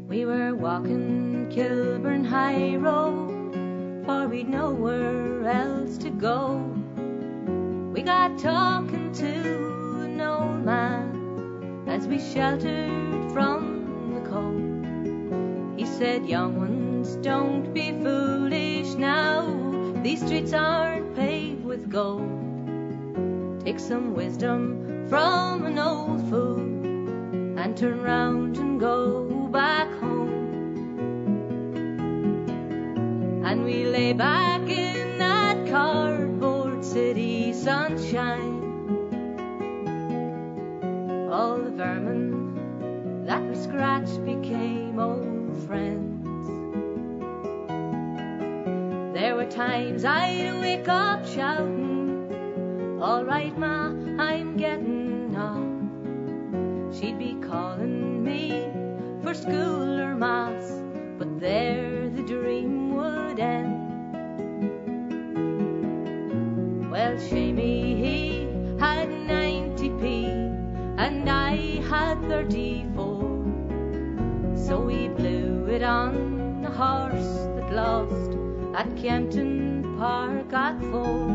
We 0.08 0.26
were 0.26 0.54
walking 0.54 1.48
Kilburn 1.50 2.24
High 2.24 2.76
Road, 2.76 3.31
for 4.04 4.26
we'd 4.26 4.48
nowhere 4.48 5.46
else 5.46 5.96
to 5.98 6.10
go. 6.10 6.58
We 7.92 8.02
got 8.02 8.38
talking 8.38 9.12
to 9.12 10.02
an 10.04 10.20
old 10.20 10.64
man 10.64 11.84
as 11.86 12.06
we 12.06 12.18
sheltered 12.18 13.32
from 13.32 14.14
the 14.14 14.28
cold. 14.28 15.78
He 15.78 15.86
said, 15.86 16.26
Young 16.26 16.58
ones, 16.58 17.16
don't 17.16 17.72
be 17.72 17.92
foolish 18.02 18.94
now. 18.94 19.46
These 20.02 20.24
streets 20.24 20.52
aren't 20.52 21.14
paved 21.14 21.64
with 21.64 21.90
gold. 21.90 23.62
Take 23.64 23.78
some 23.78 24.14
wisdom 24.14 25.06
from 25.08 25.64
an 25.64 25.78
old 25.78 26.28
fool 26.28 26.58
and 26.58 27.76
turn 27.76 28.02
round 28.02 28.56
and 28.56 28.80
go 28.80 29.48
back 29.52 29.88
home. 29.92 30.01
Back 34.10 34.68
in 34.68 35.16
that 35.18 35.56
cardboard 35.68 36.84
city 36.84 37.52
sunshine. 37.52 38.58
All 41.30 41.58
the 41.58 41.70
vermin 41.70 43.24
that 43.24 43.40
we 43.48 43.54
scratched 43.54 44.24
became 44.24 44.98
old 44.98 45.56
friends. 45.68 46.26
There 49.14 49.36
were 49.36 49.48
times 49.48 50.04
I'd 50.04 50.60
wake 50.60 50.88
up 50.88 51.24
shouting, 51.24 52.98
All 53.00 53.24
right, 53.24 53.56
Ma, 53.56 53.86
I'm 54.18 54.56
getting 54.56 55.36
on. 55.36 56.90
She'd 56.92 57.20
be 57.20 57.34
calling 57.40 58.24
me 58.24 58.68
for 59.22 59.32
school 59.32 60.00
or 60.00 60.16
mass, 60.16 60.82
but 61.18 61.38
there 61.38 62.10
the 62.10 62.22
dream 62.22 62.96
would 62.96 63.38
end. 63.38 63.71
Well, 67.02 67.18
Shamey, 67.18 67.96
he 67.96 68.46
had 68.78 69.08
90p, 69.08 70.28
and 70.98 71.28
I 71.28 71.56
had 71.90 72.22
34. 72.28 74.54
So 74.54 74.78
we 74.78 75.08
blew 75.08 75.66
it 75.66 75.82
on 75.82 76.64
a 76.64 76.70
horse 76.70 77.48
that 77.56 77.72
lost 77.72 78.38
at 78.76 78.96
Kempton 78.96 79.96
Park 79.98 80.52
at 80.52 80.80
four. 80.92 81.26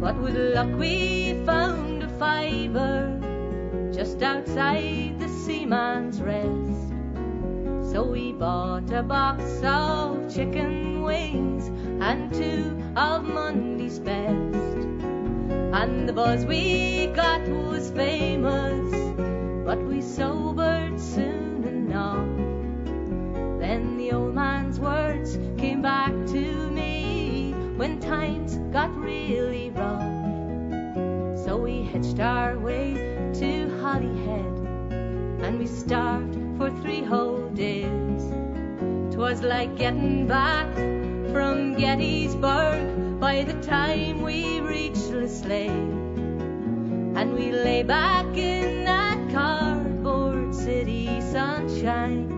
But 0.00 0.22
with 0.22 0.36
luck, 0.36 0.68
we 0.78 1.34
found 1.44 2.04
a 2.04 2.08
fiver 2.10 3.18
just 3.92 4.22
outside 4.22 5.18
the 5.18 5.28
Seaman's 5.28 6.22
Rest. 6.22 6.92
So 7.92 8.04
we 8.04 8.32
bought 8.32 8.88
a 8.92 9.02
box 9.02 9.42
of 9.64 10.32
chicken 10.32 11.02
wings 11.02 11.66
and 12.00 12.32
two 12.32 12.83
of 12.96 13.24
Monday's 13.24 13.98
best. 13.98 14.54
And 15.74 16.08
the 16.08 16.12
buzz 16.12 16.44
we 16.44 17.08
got 17.08 17.42
was 17.48 17.90
famous, 17.90 18.94
but 19.66 19.78
we 19.78 20.00
sobered 20.00 21.00
soon 21.00 21.64
enough. 21.64 22.28
Then 23.60 23.96
the 23.96 24.12
old 24.12 24.34
man's 24.34 24.78
words 24.78 25.38
came 25.58 25.82
back 25.82 26.12
to 26.12 26.70
me 26.70 27.52
when 27.76 27.98
times 27.98 28.56
got 28.72 28.94
really 28.96 29.70
rough. 29.70 30.02
So 31.44 31.56
we 31.56 31.82
hitched 31.82 32.20
our 32.20 32.56
way 32.58 32.94
to 33.34 33.80
Holyhead 33.80 34.54
and 35.42 35.58
we 35.58 35.66
starved 35.66 36.38
for 36.56 36.70
three 36.82 37.02
whole 37.02 37.48
days. 37.50 38.22
Twas 39.12 39.42
like 39.42 39.76
getting 39.76 40.26
back 40.28 40.68
from 41.34 41.74
Gettysburg 41.74 43.18
by 43.18 43.42
the 43.42 43.54
time 43.54 44.22
we 44.22 44.60
reached 44.60 45.10
Lisleigh. 45.10 45.68
And 47.18 47.34
we 47.34 47.50
lay 47.50 47.82
back 47.82 48.36
in 48.36 48.84
that 48.84 49.18
cardboard 49.32 50.54
city 50.54 51.20
sunshine. 51.20 52.30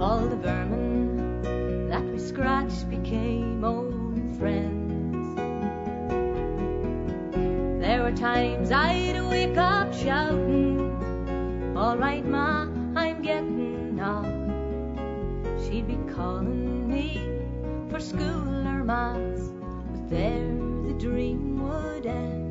All 0.00 0.26
the 0.26 0.36
vermin 0.36 1.88
that 1.90 2.02
we 2.02 2.18
scratched 2.18 2.88
became 2.88 3.62
old 3.62 4.38
friends. 4.38 5.36
There 7.82 8.02
were 8.02 8.16
times 8.16 8.72
I'd 8.72 9.20
wake 9.28 9.58
up 9.58 9.92
shouting 9.92 10.72
all 11.76 11.96
right, 11.96 12.24
Ma, 12.24 12.68
I'm 12.96 13.22
getting 13.22 14.00
off. 14.00 14.41
She'd 15.68 15.86
be 15.86 15.98
calling 16.12 16.88
me 16.88 17.20
for 17.88 18.00
school 18.00 18.66
or 18.66 18.84
mass, 18.84 19.50
but 19.90 20.10
there 20.10 20.56
the 20.86 20.94
dream 20.98 21.62
would 21.62 22.06
end. 22.06 22.41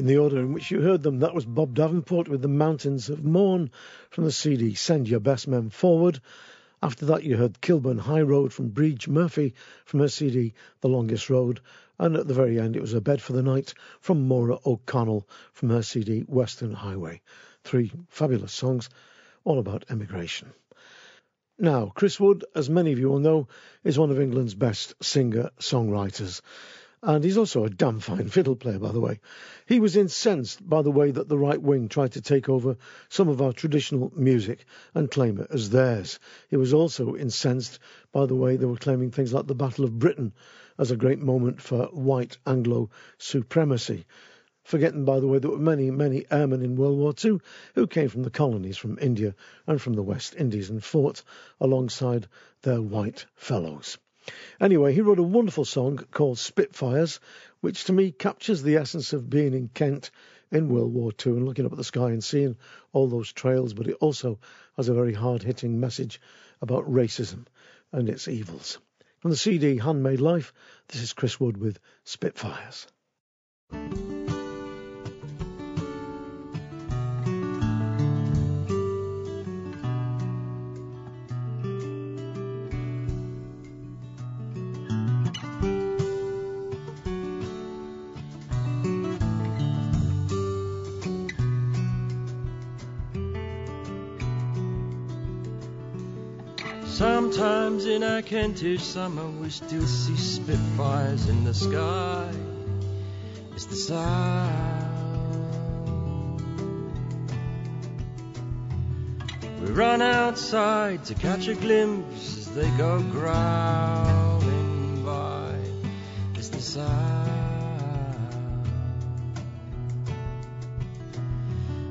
In 0.00 0.06
the 0.06 0.16
order 0.16 0.38
in 0.38 0.54
which 0.54 0.70
you 0.70 0.80
heard 0.80 1.02
them, 1.02 1.18
that 1.18 1.34
was 1.34 1.44
Bob 1.44 1.74
Davenport 1.74 2.26
with 2.26 2.40
The 2.40 2.48
Mountains 2.48 3.10
of 3.10 3.22
Mourne 3.22 3.70
from 4.08 4.24
the 4.24 4.32
CD 4.32 4.72
Send 4.72 5.06
Your 5.06 5.20
Best 5.20 5.46
Men 5.46 5.68
Forward. 5.68 6.22
After 6.82 7.04
that, 7.04 7.22
you 7.22 7.36
heard 7.36 7.60
Kilburn 7.60 7.98
High 7.98 8.22
Road 8.22 8.50
from 8.50 8.70
Briege 8.70 9.08
Murphy 9.08 9.52
from 9.84 10.00
her 10.00 10.08
CD 10.08 10.54
The 10.80 10.88
Longest 10.88 11.28
Road. 11.28 11.60
And 11.98 12.16
at 12.16 12.26
the 12.26 12.32
very 12.32 12.58
end, 12.58 12.76
it 12.76 12.80
was 12.80 12.94
A 12.94 13.02
Bed 13.02 13.20
for 13.20 13.34
the 13.34 13.42
Night 13.42 13.74
from 14.00 14.26
Maura 14.26 14.58
O'Connell 14.64 15.28
from 15.52 15.68
her 15.68 15.82
CD 15.82 16.20
Western 16.20 16.72
Highway. 16.72 17.20
Three 17.64 17.92
fabulous 18.08 18.54
songs, 18.54 18.88
all 19.44 19.58
about 19.58 19.84
emigration. 19.90 20.50
Now, 21.58 21.92
Chris 21.94 22.18
Wood, 22.18 22.46
as 22.54 22.70
many 22.70 22.92
of 22.92 22.98
you 22.98 23.10
will 23.10 23.18
know, 23.18 23.48
is 23.84 23.98
one 23.98 24.10
of 24.10 24.18
England's 24.18 24.54
best 24.54 24.94
singer 25.02 25.50
songwriters 25.60 26.40
and 27.02 27.24
he's 27.24 27.38
also 27.38 27.64
a 27.64 27.70
damn 27.70 27.98
fine 27.98 28.28
fiddle 28.28 28.56
player, 28.56 28.78
by 28.78 28.92
the 28.92 29.00
way. 29.00 29.20
He 29.64 29.80
was 29.80 29.96
incensed 29.96 30.68
by 30.68 30.82
the 30.82 30.90
way 30.90 31.10
that 31.10 31.28
the 31.28 31.38
right 31.38 31.60
wing 31.60 31.88
tried 31.88 32.12
to 32.12 32.20
take 32.20 32.50
over 32.50 32.76
some 33.08 33.28
of 33.28 33.40
our 33.40 33.54
traditional 33.54 34.12
music 34.14 34.66
and 34.94 35.10
claim 35.10 35.38
it 35.38 35.46
as 35.50 35.70
theirs. 35.70 36.18
He 36.50 36.56
was 36.56 36.74
also 36.74 37.16
incensed 37.16 37.78
by 38.12 38.26
the 38.26 38.34
way 38.34 38.56
they 38.56 38.66
were 38.66 38.76
claiming 38.76 39.10
things 39.10 39.32
like 39.32 39.46
the 39.46 39.54
Battle 39.54 39.86
of 39.86 39.98
Britain 39.98 40.34
as 40.76 40.90
a 40.90 40.96
great 40.96 41.20
moment 41.20 41.62
for 41.62 41.86
white 41.86 42.36
Anglo 42.46 42.90
supremacy. 43.16 44.04
Forgetting, 44.62 45.06
by 45.06 45.20
the 45.20 45.26
way, 45.26 45.38
there 45.38 45.50
were 45.50 45.58
many, 45.58 45.90
many 45.90 46.26
airmen 46.30 46.60
in 46.60 46.76
World 46.76 46.98
War 46.98 47.14
II 47.24 47.40
who 47.74 47.86
came 47.86 48.10
from 48.10 48.24
the 48.24 48.30
colonies, 48.30 48.76
from 48.76 48.98
India 49.00 49.34
and 49.66 49.80
from 49.80 49.94
the 49.94 50.02
West 50.02 50.34
Indies, 50.36 50.68
and 50.68 50.84
fought 50.84 51.22
alongside 51.60 52.28
their 52.60 52.82
white 52.82 53.24
fellows. 53.36 53.96
Anyway, 54.60 54.92
he 54.92 55.00
wrote 55.00 55.18
a 55.18 55.22
wonderful 55.22 55.64
song 55.64 55.98
called 56.10 56.38
Spitfires, 56.38 57.20
which 57.60 57.84
to 57.84 57.92
me 57.92 58.10
captures 58.10 58.62
the 58.62 58.76
essence 58.76 59.12
of 59.12 59.30
being 59.30 59.54
in 59.54 59.68
Kent 59.68 60.10
in 60.50 60.68
World 60.68 60.92
War 60.92 61.12
II 61.24 61.32
and 61.32 61.46
looking 61.46 61.66
up 61.66 61.72
at 61.72 61.78
the 61.78 61.84
sky 61.84 62.10
and 62.10 62.22
seeing 62.22 62.56
all 62.92 63.08
those 63.08 63.32
trails, 63.32 63.74
but 63.74 63.86
it 63.86 63.96
also 64.00 64.38
has 64.76 64.88
a 64.88 64.94
very 64.94 65.14
hard 65.14 65.42
hitting 65.42 65.78
message 65.80 66.20
about 66.60 66.90
racism 66.90 67.46
and 67.92 68.08
its 68.08 68.28
evils. 68.28 68.78
From 69.18 69.30
the 69.30 69.36
CD 69.36 69.76
Handmade 69.76 70.20
Life, 70.20 70.52
this 70.88 71.02
is 71.02 71.12
Chris 71.12 71.38
Wood 71.38 71.56
with 71.56 71.78
Spitfires. 72.04 72.86
a 98.20 98.22
Kentish 98.22 98.82
summer, 98.82 99.26
we 99.40 99.48
still 99.48 99.86
see 99.86 100.14
Spitfires 100.14 101.26
in 101.26 101.44
the 101.44 101.54
sky. 101.54 102.30
It's 103.54 103.64
the 103.64 103.76
sound. 103.76 104.94
We 109.62 109.70
run 109.70 110.02
outside 110.02 111.02
to 111.06 111.14
catch 111.14 111.48
a 111.48 111.54
glimpse 111.54 112.36
as 112.36 112.54
they 112.54 112.68
go 112.76 113.00
growling 113.00 115.02
by. 115.02 115.54
It's 116.34 116.50
the 116.50 116.60
sound. 116.60 117.30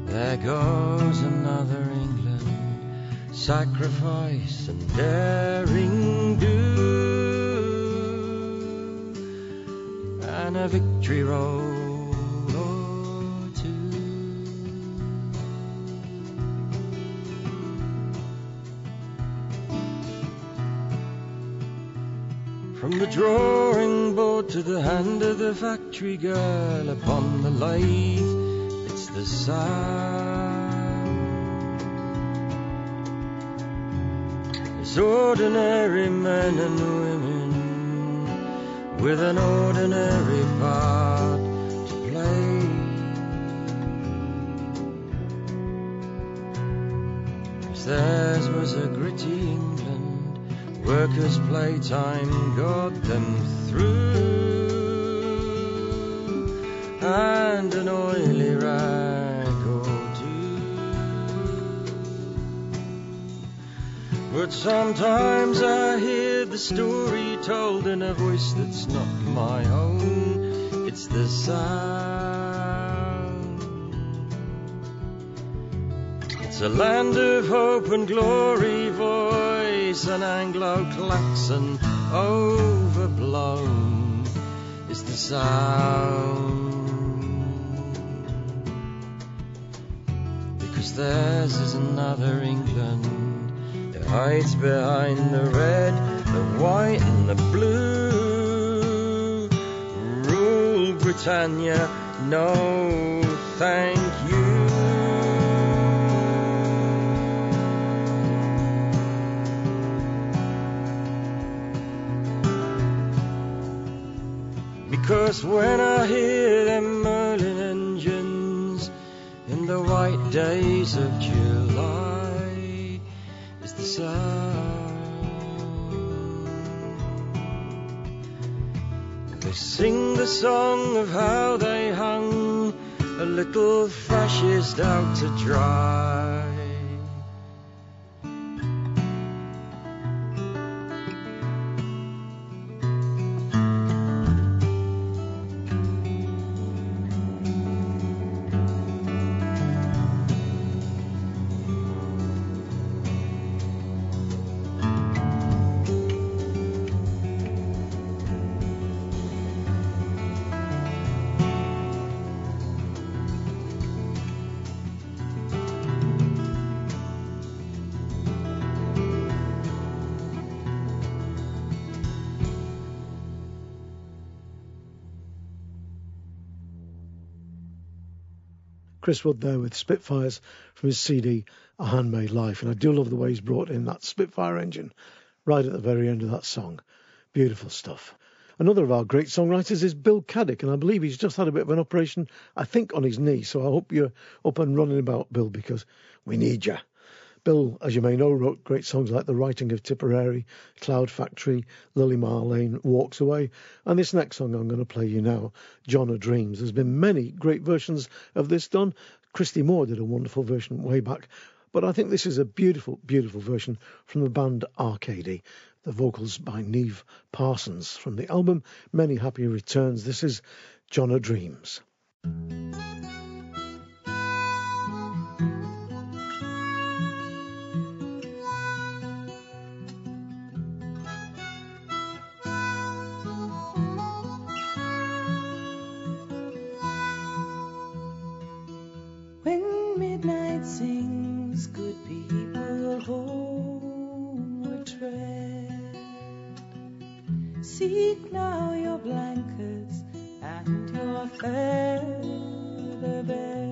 There 0.05 0.37
goes 0.37 1.21
another 1.21 1.89
English 1.91 2.18
sacrifice 3.49 4.67
and 4.67 4.95
daring 4.95 6.35
do, 6.35 6.49
and 10.21 10.55
a 10.55 10.67
victory 10.67 11.23
roll 11.23 12.09
or 12.55 13.49
two. 13.55 13.89
From 22.79 22.99
the 22.99 23.07
drawing 23.07 24.15
board 24.15 24.49
to 24.49 24.61
the 24.61 24.79
hand 24.79 25.23
of 25.23 25.39
the 25.39 25.55
factory 25.55 26.17
girl 26.17 26.89
upon 26.89 27.41
the 27.41 27.49
lathe, 27.49 28.91
it's 28.91 29.07
the 29.07 29.25
sound. 29.25 30.68
There's 34.89 35.05
ordinary 35.05 36.09
men 36.09 36.57
and 36.57 36.79
women 36.79 37.49
with 38.97 39.21
an 39.21 39.37
ordinary 39.37 40.43
part 40.59 41.41
to 41.89 41.93
play. 42.09 42.61
If 47.71 47.85
theirs 47.85 48.49
was 48.49 48.73
a 48.73 48.87
gritty 48.87 49.51
England, 49.51 50.39
workers' 50.83 51.37
playtime 51.37 52.55
got 52.55 52.95
them 53.03 53.45
through, 53.67 54.25
and 57.01 57.71
an 57.75 57.87
oily 57.89 58.48
But 64.49 64.55
sometimes 64.55 65.61
I 65.61 65.99
hear 65.99 66.43
the 66.43 66.57
story 66.57 67.37
told 67.43 67.85
in 67.85 68.01
a 68.01 68.15
voice 68.15 68.53
that's 68.53 68.87
not 68.87 69.05
my 69.21 69.63
own. 69.65 70.87
It's 70.87 71.05
the 71.05 71.27
sound. 71.27 73.61
It's 76.41 76.61
a 76.61 76.69
land 76.69 77.15
of 77.15 77.47
hope 77.47 77.91
and 77.91 78.07
glory, 78.07 78.89
voice 78.89 80.07
and 80.07 80.23
Anglo 80.23 80.83
klaxon 80.97 81.77
overblown. 82.11 84.23
It's 84.89 85.03
the 85.03 85.11
sound. 85.11 86.73
Because 90.57 90.95
theirs 90.95 91.55
is 91.55 91.75
another 91.75 92.41
England 92.41 93.28
hides 94.09 94.55
behind 94.55 95.31
the 95.31 95.45
red, 95.51 95.93
the 96.25 96.63
white, 96.63 96.99
and 96.99 97.29
the 97.29 97.35
blue. 97.35 99.47
Rule 100.23 100.93
Britannia, 100.93 101.87
no, 102.23 103.21
thank 103.57 103.99
you. 104.31 104.69
Because 114.89 115.43
when 115.43 115.79
I 115.79 116.07
hear 116.07 116.65
them 116.65 117.03
Merlin 117.03 117.59
engines 117.59 118.89
in 119.47 119.67
the 119.67 119.79
white 119.79 120.31
days 120.31 120.95
of 120.95 121.18
sing 129.79 130.13
the 130.15 130.27
song 130.27 130.97
of 130.97 131.09
how 131.09 131.55
they 131.55 131.89
hung 131.89 132.73
a 132.99 133.23
little 133.23 133.87
fascist 133.87 134.77
out 134.81 135.15
to 135.15 135.27
dry. 135.41 136.48
Chris 179.09 179.25
Wood 179.25 179.41
there 179.41 179.57
with 179.57 179.73
Spitfires 179.73 180.39
from 180.75 180.89
his 180.89 180.99
CD 180.99 181.43
A 181.79 181.85
Handmade 181.87 182.29
Life. 182.29 182.61
And 182.61 182.69
I 182.69 182.75
do 182.75 182.93
love 182.93 183.09
the 183.09 183.15
way 183.15 183.29
he's 183.29 183.41
brought 183.41 183.71
in 183.71 183.85
that 183.85 184.03
Spitfire 184.03 184.59
engine 184.59 184.93
right 185.45 185.65
at 185.65 185.71
the 185.71 185.79
very 185.79 186.07
end 186.07 186.21
of 186.21 186.29
that 186.29 186.45
song. 186.45 186.79
Beautiful 187.33 187.71
stuff. 187.71 188.13
Another 188.59 188.83
of 188.83 188.91
our 188.91 189.03
great 189.03 189.25
songwriters 189.25 189.81
is 189.81 189.95
Bill 189.95 190.21
Caddick, 190.21 190.61
and 190.61 190.71
I 190.71 190.75
believe 190.75 191.01
he's 191.01 191.17
just 191.17 191.37
had 191.37 191.47
a 191.47 191.51
bit 191.51 191.63
of 191.63 191.71
an 191.71 191.79
operation, 191.79 192.27
I 192.55 192.65
think, 192.65 192.93
on 192.93 193.01
his 193.01 193.17
knee. 193.17 193.41
So 193.41 193.61
I 193.61 193.71
hope 193.71 193.91
you're 193.91 194.13
up 194.45 194.59
and 194.59 194.77
running 194.77 194.99
about, 194.99 195.33
Bill, 195.33 195.49
because 195.49 195.87
we 196.23 196.37
need 196.37 196.67
you. 196.67 196.77
Bill, 197.43 197.77
as 197.81 197.95
you 197.95 198.01
may 198.01 198.15
know, 198.15 198.31
wrote 198.31 198.63
great 198.63 198.85
songs 198.85 199.11
like 199.11 199.25
The 199.25 199.35
Writing 199.35 199.71
of 199.71 199.81
Tipperary, 199.81 200.45
Cloud 200.81 201.09
Factory, 201.09 201.65
Lily 201.95 202.17
Marlene, 202.17 202.83
Walks 202.83 203.21
Away, 203.21 203.51
and 203.85 203.97
this 203.97 204.13
next 204.13 204.37
song 204.37 204.53
I'm 204.55 204.67
going 204.67 204.79
to 204.79 204.85
play 204.85 205.05
you 205.05 205.21
now, 205.21 205.53
John 205.87 206.09
o' 206.09 206.17
Dreams. 206.17 206.59
There's 206.59 206.71
been 206.71 206.99
many 206.99 207.31
great 207.31 207.61
versions 207.61 208.09
of 208.35 208.49
this 208.49 208.67
done. 208.67 208.93
Christy 209.33 209.61
Moore 209.61 209.85
did 209.85 209.99
a 209.99 210.03
wonderful 210.03 210.43
version 210.43 210.83
way 210.83 210.99
back, 210.99 211.27
but 211.71 211.83
I 211.83 211.91
think 211.91 212.09
this 212.09 212.25
is 212.25 212.37
a 212.37 212.45
beautiful, 212.45 212.99
beautiful 213.05 213.41
version 213.41 213.77
from 214.05 214.21
the 214.21 214.29
band 214.29 214.65
Arcady. 214.77 215.43
The 215.83 215.91
vocals 215.91 216.37
by 216.37 216.61
Niamh 216.61 217.03
Parsons 217.31 217.95
from 217.95 218.15
the 218.15 218.29
album 218.29 218.63
Many 218.91 219.15
Happy 219.15 219.47
Returns. 219.47 220.03
This 220.03 220.23
is 220.23 220.41
John 220.89 221.11
o' 221.11 221.19
Dreams. 221.19 221.81
Sings, 241.59 241.67
good 241.67 241.95
people 242.07 243.01
homeward 243.01 244.87
tread. 244.87 245.97
Seek 247.61 248.31
now 248.31 248.73
your 248.73 248.97
blankets 248.97 250.03
and 250.41 250.89
your 250.95 251.27
feather 251.39 253.23
bed. 253.23 253.68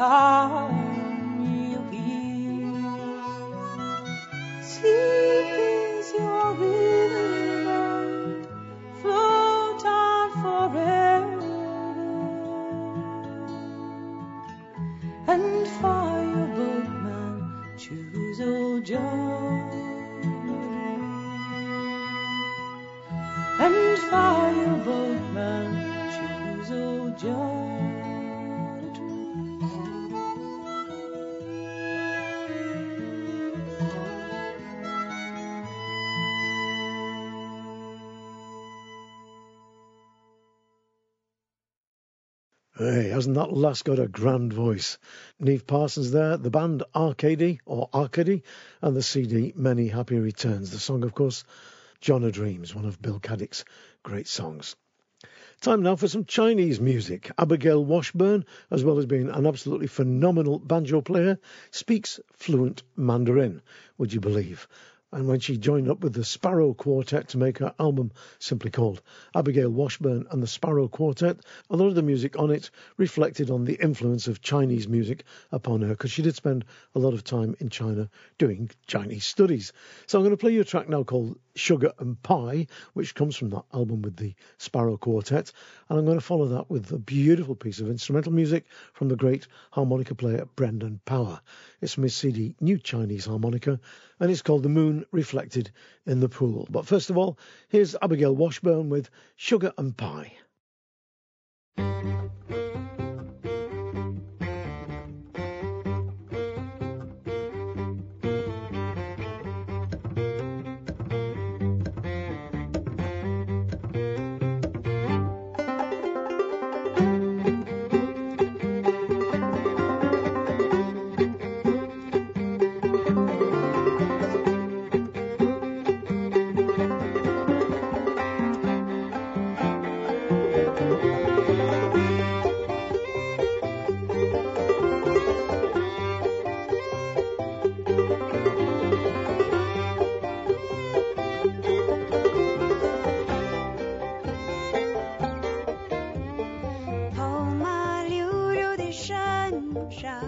Cannot 0.00 0.59
hasn't 43.20 43.36
that 43.36 43.52
lass 43.52 43.82
got 43.82 43.98
a 43.98 44.08
grand 44.08 44.50
voice? 44.50 44.96
Niamh 45.42 45.66
Parsons 45.66 46.10
there, 46.10 46.38
the 46.38 46.48
band 46.48 46.84
Arcady 46.94 47.60
or 47.66 47.90
Arcady, 47.92 48.44
and 48.80 48.96
the 48.96 49.02
CD 49.02 49.52
Many 49.54 49.88
Happy 49.88 50.18
Returns. 50.18 50.70
The 50.70 50.78
song, 50.78 51.04
of 51.04 51.12
course, 51.12 51.44
John 52.00 52.24
o' 52.24 52.30
Dreams, 52.30 52.74
one 52.74 52.86
of 52.86 53.02
Bill 53.02 53.20
Caddick's 53.20 53.66
great 54.02 54.26
songs. 54.26 54.74
Time 55.60 55.82
now 55.82 55.96
for 55.96 56.08
some 56.08 56.24
Chinese 56.24 56.80
music. 56.80 57.30
Abigail 57.36 57.84
Washburn, 57.84 58.46
as 58.70 58.84
well 58.84 58.98
as 58.98 59.04
being 59.04 59.28
an 59.28 59.46
absolutely 59.46 59.86
phenomenal 59.86 60.58
banjo 60.58 61.02
player, 61.02 61.38
speaks 61.70 62.20
fluent 62.32 62.82
Mandarin, 62.96 63.60
would 63.98 64.14
you 64.14 64.20
believe? 64.20 64.66
And 65.12 65.26
when 65.26 65.40
she 65.40 65.56
joined 65.56 65.88
up 65.88 66.00
with 66.00 66.12
the 66.12 66.24
Sparrow 66.24 66.72
Quartet 66.72 67.28
to 67.28 67.38
make 67.38 67.58
her 67.58 67.74
album 67.80 68.12
simply 68.38 68.70
called 68.70 69.02
Abigail 69.34 69.68
Washburn 69.68 70.26
and 70.30 70.40
the 70.40 70.46
Sparrow 70.46 70.86
Quartet, 70.86 71.38
a 71.68 71.76
lot 71.76 71.88
of 71.88 71.96
the 71.96 72.02
music 72.02 72.38
on 72.38 72.50
it 72.52 72.70
reflected 72.96 73.50
on 73.50 73.64
the 73.64 73.74
influence 73.74 74.28
of 74.28 74.40
Chinese 74.40 74.86
music 74.86 75.24
upon 75.50 75.82
her 75.82 75.88
because 75.88 76.12
she 76.12 76.22
did 76.22 76.36
spend 76.36 76.64
a 76.94 77.00
lot 77.00 77.14
of 77.14 77.24
time 77.24 77.56
in 77.58 77.70
China 77.70 78.08
doing 78.38 78.70
Chinese 78.86 79.26
studies. 79.26 79.72
So 80.06 80.18
I'm 80.18 80.24
going 80.24 80.36
to 80.36 80.40
play 80.40 80.52
you 80.52 80.60
a 80.60 80.64
track 80.64 80.88
now 80.88 81.02
called 81.02 81.36
Sugar 81.54 81.92
and 81.98 82.20
Pie, 82.22 82.66
which 82.92 83.14
comes 83.14 83.36
from 83.36 83.50
that 83.50 83.64
album 83.72 84.02
with 84.02 84.16
the 84.16 84.34
Sparrow 84.58 84.96
Quartet. 84.96 85.52
And 85.88 85.98
I'm 85.98 86.04
going 86.04 86.18
to 86.18 86.24
follow 86.24 86.46
that 86.48 86.70
with 86.70 86.90
a 86.92 86.98
beautiful 86.98 87.54
piece 87.54 87.80
of 87.80 87.88
instrumental 87.88 88.32
music 88.32 88.66
from 88.92 89.08
the 89.08 89.16
great 89.16 89.46
harmonica 89.70 90.14
player 90.14 90.46
Brendan 90.56 91.00
Power. 91.04 91.40
It's 91.80 91.94
from 91.94 92.04
his 92.04 92.14
CD 92.14 92.54
New 92.60 92.78
Chinese 92.78 93.26
Harmonica, 93.26 93.80
and 94.18 94.30
it's 94.30 94.42
called 94.42 94.62
The 94.62 94.68
Moon 94.68 95.04
Reflected 95.12 95.70
in 96.06 96.20
the 96.20 96.28
Pool. 96.28 96.66
But 96.70 96.86
first 96.86 97.10
of 97.10 97.18
all, 97.18 97.38
here's 97.68 97.96
Abigail 98.00 98.34
Washburn 98.34 98.88
with 98.88 99.10
Sugar 99.36 99.72
and 99.76 99.96
Pie. 99.96 100.32
上， 149.90 150.22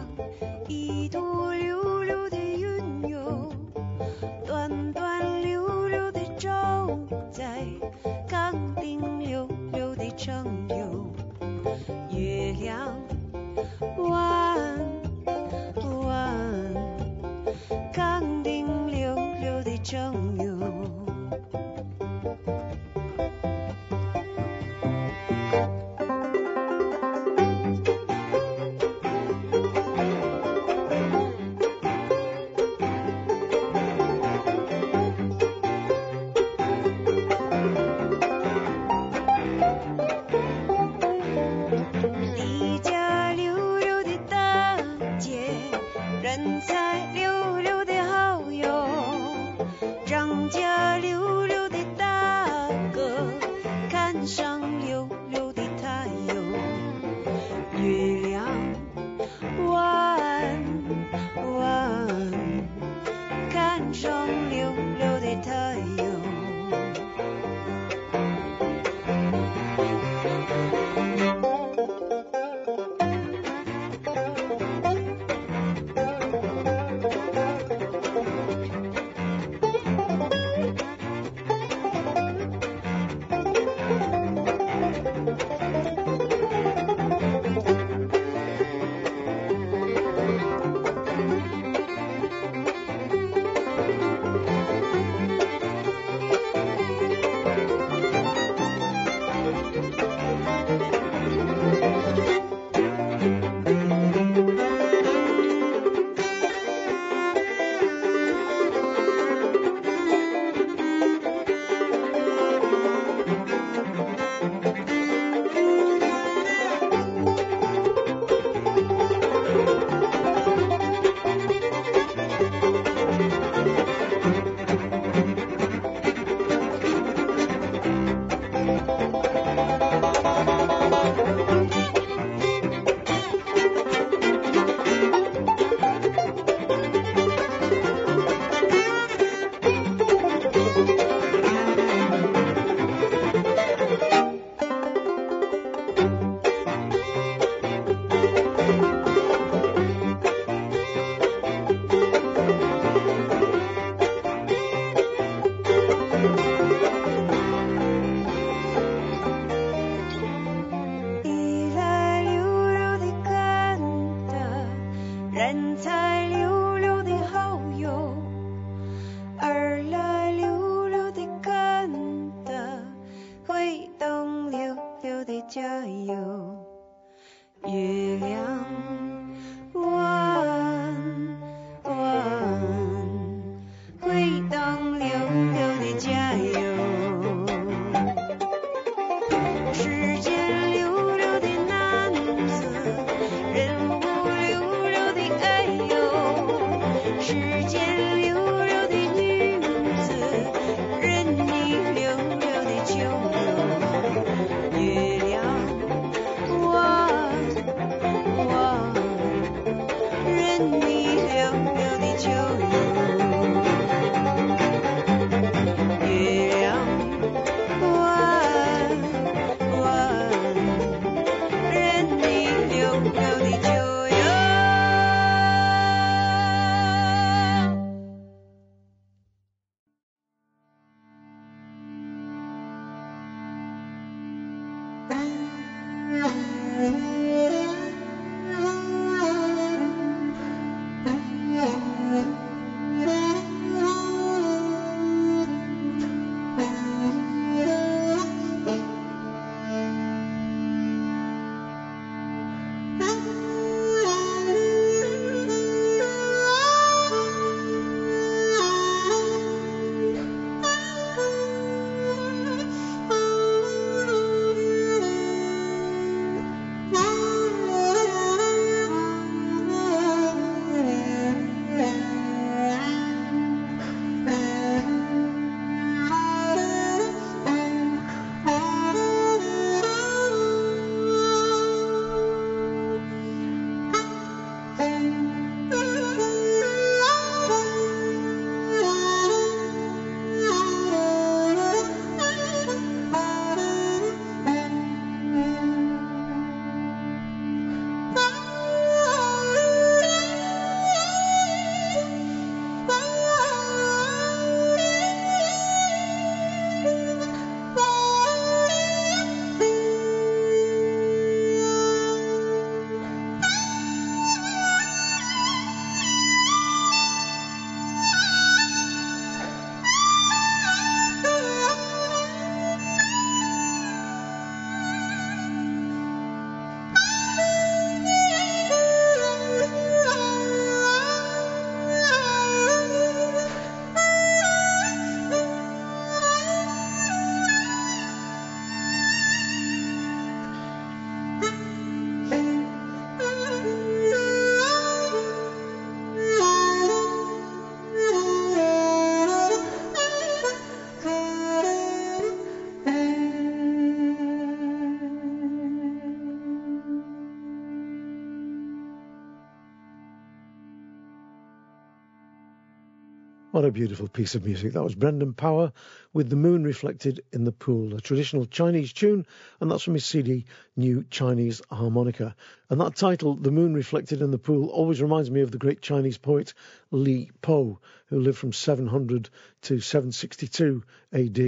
What 363.62 363.68
a 363.68 363.70
beautiful 363.70 364.08
piece 364.08 364.34
of 364.34 364.44
music. 364.44 364.72
That 364.72 364.82
was 364.82 364.96
Brendan 364.96 365.34
Power 365.34 365.72
with 366.12 366.28
The 366.28 366.34
Moon 366.34 366.64
Reflected 366.64 367.22
in 367.30 367.44
the 367.44 367.52
Pool, 367.52 367.94
a 367.94 368.00
traditional 368.00 368.44
Chinese 368.44 368.92
tune, 368.92 369.24
and 369.60 369.70
that's 369.70 369.84
from 369.84 369.94
his 369.94 370.04
CD 370.04 370.46
New 370.76 371.04
Chinese 371.10 371.62
Harmonica. 371.70 372.34
And 372.70 372.80
that 372.80 372.96
title, 372.96 373.36
The 373.36 373.52
Moon 373.52 373.72
Reflected 373.72 374.20
in 374.20 374.32
the 374.32 374.38
Pool, 374.38 374.68
always 374.70 375.00
reminds 375.00 375.30
me 375.30 375.42
of 375.42 375.52
the 375.52 375.58
great 375.58 375.80
Chinese 375.80 376.18
poet 376.18 376.54
Li 376.90 377.30
Po, 377.40 377.78
who 378.06 378.18
lived 378.18 378.38
from 378.38 378.52
700 378.52 379.30
to 379.60 379.78
762 379.78 380.82
AD, 381.12 381.38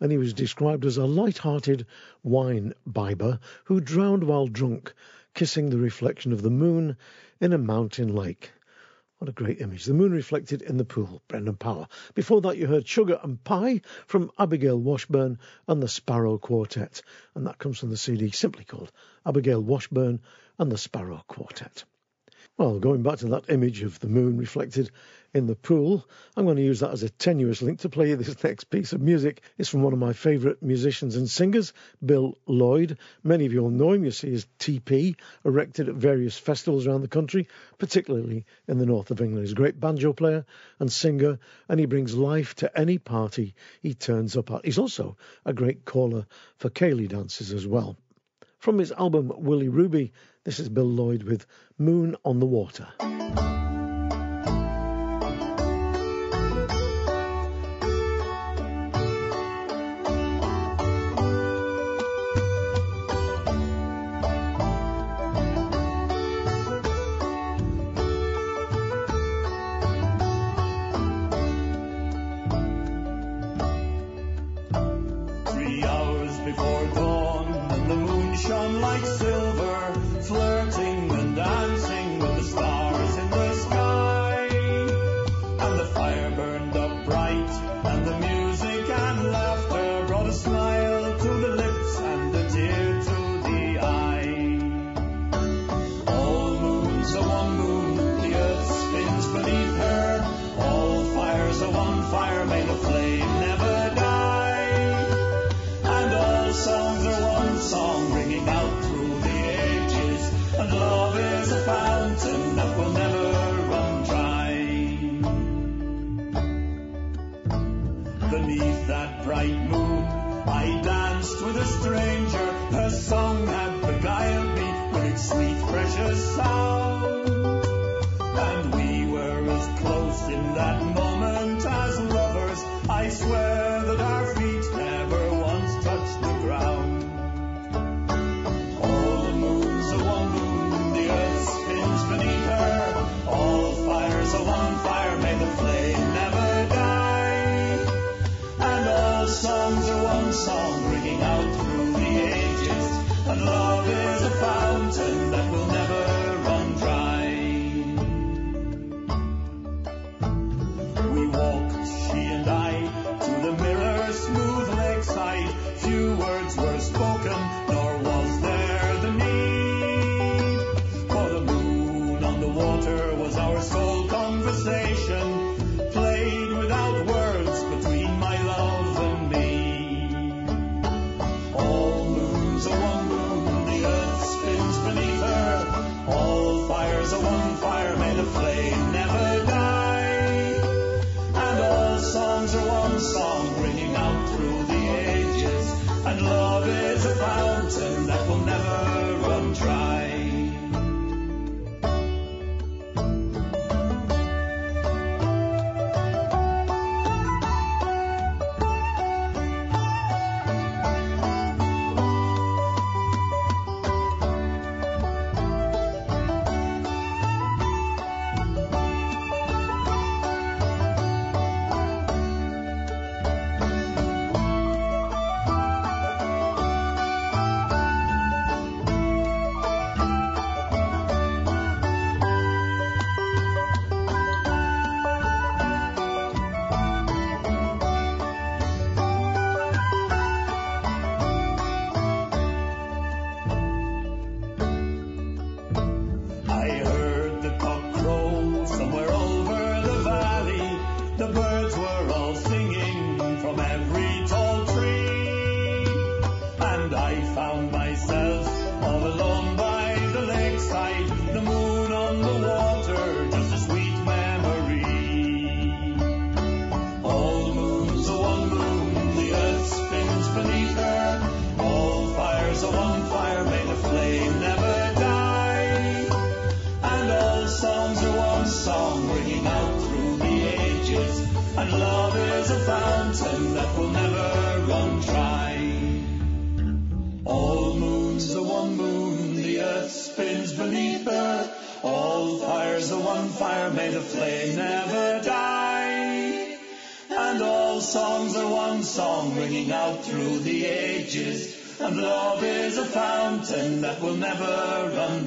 and 0.00 0.10
he 0.10 0.16
was 0.16 0.32
described 0.32 0.86
as 0.86 0.96
a 0.96 1.04
light-hearted 1.04 1.84
wine 2.22 2.72
bibber 2.86 3.40
who 3.64 3.82
drowned 3.82 4.24
while 4.24 4.46
drunk, 4.46 4.94
kissing 5.34 5.68
the 5.68 5.76
reflection 5.76 6.32
of 6.32 6.40
the 6.40 6.48
moon 6.48 6.96
in 7.42 7.52
a 7.52 7.58
mountain 7.58 8.14
lake. 8.14 8.52
What 9.18 9.28
a 9.28 9.32
great 9.32 9.60
image. 9.60 9.84
The 9.84 9.94
moon 9.94 10.12
reflected 10.12 10.62
in 10.62 10.76
the 10.76 10.84
pool, 10.84 11.22
Brendan 11.26 11.56
Power. 11.56 11.88
Before 12.14 12.40
that, 12.42 12.56
you 12.56 12.68
heard 12.68 12.86
Sugar 12.86 13.18
and 13.20 13.42
Pie 13.42 13.80
from 14.06 14.30
Abigail 14.38 14.78
Washburn 14.78 15.40
and 15.66 15.82
the 15.82 15.88
Sparrow 15.88 16.38
Quartet. 16.38 17.02
And 17.34 17.44
that 17.48 17.58
comes 17.58 17.80
from 17.80 17.90
the 17.90 17.96
CD 17.96 18.30
simply 18.30 18.64
called 18.64 18.92
Abigail 19.26 19.60
Washburn 19.60 20.20
and 20.56 20.70
the 20.70 20.78
Sparrow 20.78 21.24
Quartet. 21.26 21.82
Well, 22.58 22.80
going 22.80 23.04
back 23.04 23.18
to 23.18 23.28
that 23.28 23.50
image 23.50 23.82
of 23.82 24.00
the 24.00 24.08
moon 24.08 24.36
reflected 24.36 24.90
in 25.32 25.46
the 25.46 25.54
pool, 25.54 26.04
I'm 26.36 26.44
going 26.44 26.56
to 26.56 26.62
use 26.64 26.80
that 26.80 26.90
as 26.90 27.04
a 27.04 27.08
tenuous 27.08 27.62
link 27.62 27.78
to 27.80 27.88
play 27.88 28.12
this 28.14 28.42
next 28.42 28.64
piece 28.64 28.92
of 28.92 29.00
music. 29.00 29.42
It's 29.58 29.68
from 29.68 29.82
one 29.82 29.92
of 29.92 30.00
my 30.00 30.12
favourite 30.12 30.60
musicians 30.60 31.14
and 31.14 31.30
singers, 31.30 31.72
Bill 32.04 32.36
Lloyd. 32.48 32.98
Many 33.22 33.46
of 33.46 33.52
you 33.52 33.62
will 33.62 33.70
know 33.70 33.92
him. 33.92 34.04
You 34.04 34.10
see 34.10 34.32
his 34.32 34.48
TP 34.58 35.14
erected 35.44 35.88
at 35.88 35.94
various 35.94 36.36
festivals 36.36 36.88
around 36.88 37.02
the 37.02 37.06
country, 37.06 37.46
particularly 37.78 38.44
in 38.66 38.78
the 38.78 38.86
north 38.86 39.12
of 39.12 39.20
England. 39.20 39.44
He's 39.44 39.52
a 39.52 39.54
great 39.54 39.78
banjo 39.78 40.12
player 40.12 40.44
and 40.80 40.90
singer, 40.90 41.38
and 41.68 41.78
he 41.78 41.86
brings 41.86 42.16
life 42.16 42.56
to 42.56 42.76
any 42.76 42.98
party 42.98 43.54
he 43.82 43.94
turns 43.94 44.36
up 44.36 44.50
at. 44.50 44.64
He's 44.64 44.78
also 44.78 45.16
a 45.44 45.52
great 45.52 45.84
caller 45.84 46.26
for 46.56 46.70
ceilidh 46.70 47.10
dances 47.10 47.52
as 47.52 47.68
well. 47.68 47.96
From 48.58 48.78
his 48.78 48.90
album 48.90 49.32
Willie 49.36 49.68
Ruby, 49.68 50.12
this 50.48 50.60
is 50.60 50.70
Bill 50.70 50.86
Lloyd 50.86 51.24
with 51.24 51.44
Moon 51.76 52.16
on 52.24 52.40
the 52.40 52.46
Water. 52.46 52.86
Three 75.44 75.84
hours 75.84 76.38
before 76.38 76.86
dawn. 76.94 77.17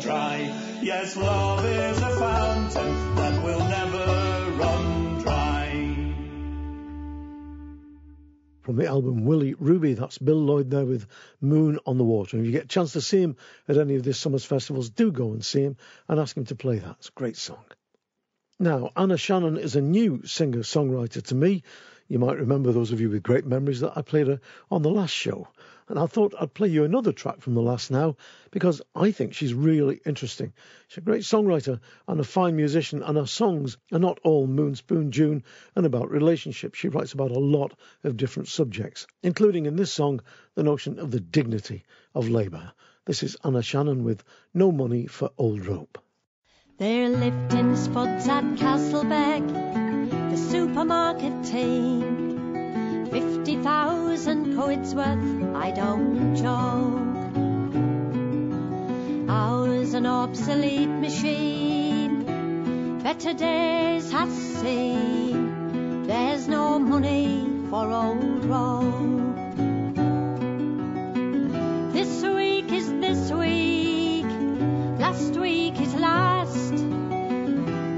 Dry. 0.01 0.79
Yes, 0.81 1.15
love 1.15 1.65
is 1.65 1.97
a 2.01 2.09
fountain 2.17 3.15
that 3.15 3.43
will 3.43 3.59
never 3.59 4.51
run 4.57 5.19
dry. 5.19 6.13
From 8.61 8.75
the 8.75 8.87
album 8.87 9.25
Willie 9.25 9.53
Ruby, 9.53 9.93
that's 9.93 10.17
Bill 10.17 10.41
Lloyd 10.41 10.69
there 10.69 10.85
with 10.85 11.05
Moon 11.39 11.79
on 11.85 11.97
the 11.97 12.03
Water. 12.03 12.37
And 12.37 12.45
if 12.45 12.51
you 12.51 12.57
get 12.57 12.65
a 12.65 12.67
chance 12.67 12.93
to 12.93 13.01
see 13.01 13.21
him 13.21 13.37
at 13.67 13.77
any 13.77 13.95
of 13.95 14.03
this 14.03 14.17
summer's 14.17 14.45
festivals, 14.45 14.89
do 14.89 15.11
go 15.11 15.33
and 15.33 15.45
see 15.45 15.61
him 15.61 15.77
and 16.07 16.19
ask 16.19 16.35
him 16.35 16.45
to 16.45 16.55
play 16.55 16.79
that. 16.79 16.95
It's 16.99 17.09
a 17.09 17.13
great 17.13 17.37
song. 17.37 17.63
Now, 18.59 18.91
Anna 18.95 19.17
Shannon 19.17 19.57
is 19.57 19.75
a 19.75 19.81
new 19.81 20.23
singer 20.25 20.59
songwriter 20.59 21.23
to 21.23 21.35
me. 21.35 21.63
You 22.07 22.19
might 22.19 22.37
remember 22.37 22.71
those 22.71 22.91
of 22.91 23.01
you 23.01 23.09
with 23.09 23.23
great 23.23 23.45
memories 23.45 23.79
that 23.79 23.97
I 23.97 24.01
played 24.01 24.27
her 24.27 24.39
on 24.69 24.81
the 24.81 24.89
last 24.89 25.13
show. 25.13 25.47
And 25.91 25.99
I 25.99 26.05
thought 26.05 26.33
I'd 26.39 26.53
play 26.53 26.69
you 26.69 26.85
another 26.85 27.11
track 27.11 27.41
from 27.41 27.53
the 27.53 27.61
last 27.61 27.91
now 27.91 28.15
because 28.49 28.81
I 28.95 29.11
think 29.11 29.33
she's 29.33 29.53
really 29.53 29.99
interesting. 30.05 30.53
She's 30.87 30.99
a 30.99 31.01
great 31.01 31.23
songwriter 31.23 31.81
and 32.07 32.17
a 32.17 32.23
fine 32.23 32.55
musician, 32.55 33.03
and 33.03 33.17
her 33.17 33.27
songs 33.27 33.77
are 33.91 33.99
not 33.99 34.17
all 34.23 34.47
Moon 34.47 34.75
Spoon 34.75 35.11
June 35.11 35.43
and 35.75 35.85
about 35.85 36.09
relationships. 36.09 36.79
She 36.79 36.87
writes 36.87 37.11
about 37.11 37.31
a 37.31 37.39
lot 37.39 37.73
of 38.05 38.15
different 38.15 38.47
subjects, 38.47 39.05
including 39.21 39.65
in 39.65 39.75
this 39.75 39.91
song 39.91 40.21
the 40.55 40.63
notion 40.63 40.97
of 40.97 41.11
the 41.11 41.19
dignity 41.19 41.83
of 42.15 42.29
labour. 42.29 42.71
This 43.03 43.21
is 43.21 43.35
Anna 43.43 43.61
Shannon 43.61 44.05
with 44.05 44.23
No 44.53 44.71
Money 44.71 45.07
for 45.07 45.31
Old 45.37 45.65
Rope. 45.65 45.97
They're 46.77 47.09
lifting 47.09 47.75
spuds 47.75 48.29
at 48.29 48.45
Castlebeck 48.55 49.45
the 50.31 50.37
supermarket 50.37 51.43
team. 51.43 52.30
Fifty 53.11 53.57
thousand 53.61 54.55
quid's 54.57 54.95
worth, 54.95 55.53
I 55.53 55.71
don't 55.71 56.33
joke. 56.37 57.09
Ours 59.29 59.93
an 59.93 60.05
obsolete 60.05 60.87
machine, 60.87 62.23
better 63.03 63.33
days 63.33 64.09
has 64.13 64.31
seen. 64.31 66.03
There's 66.07 66.47
no 66.47 66.79
money 66.79 67.45
for 67.69 67.91
old 67.91 68.45
rope. 68.45 69.35
This 71.91 72.23
week 72.23 72.71
is 72.71 72.87
this 73.01 73.29
week, 73.29 74.25
last 74.99 75.35
week 75.35 75.81
is 75.81 75.93
last. 75.95 76.77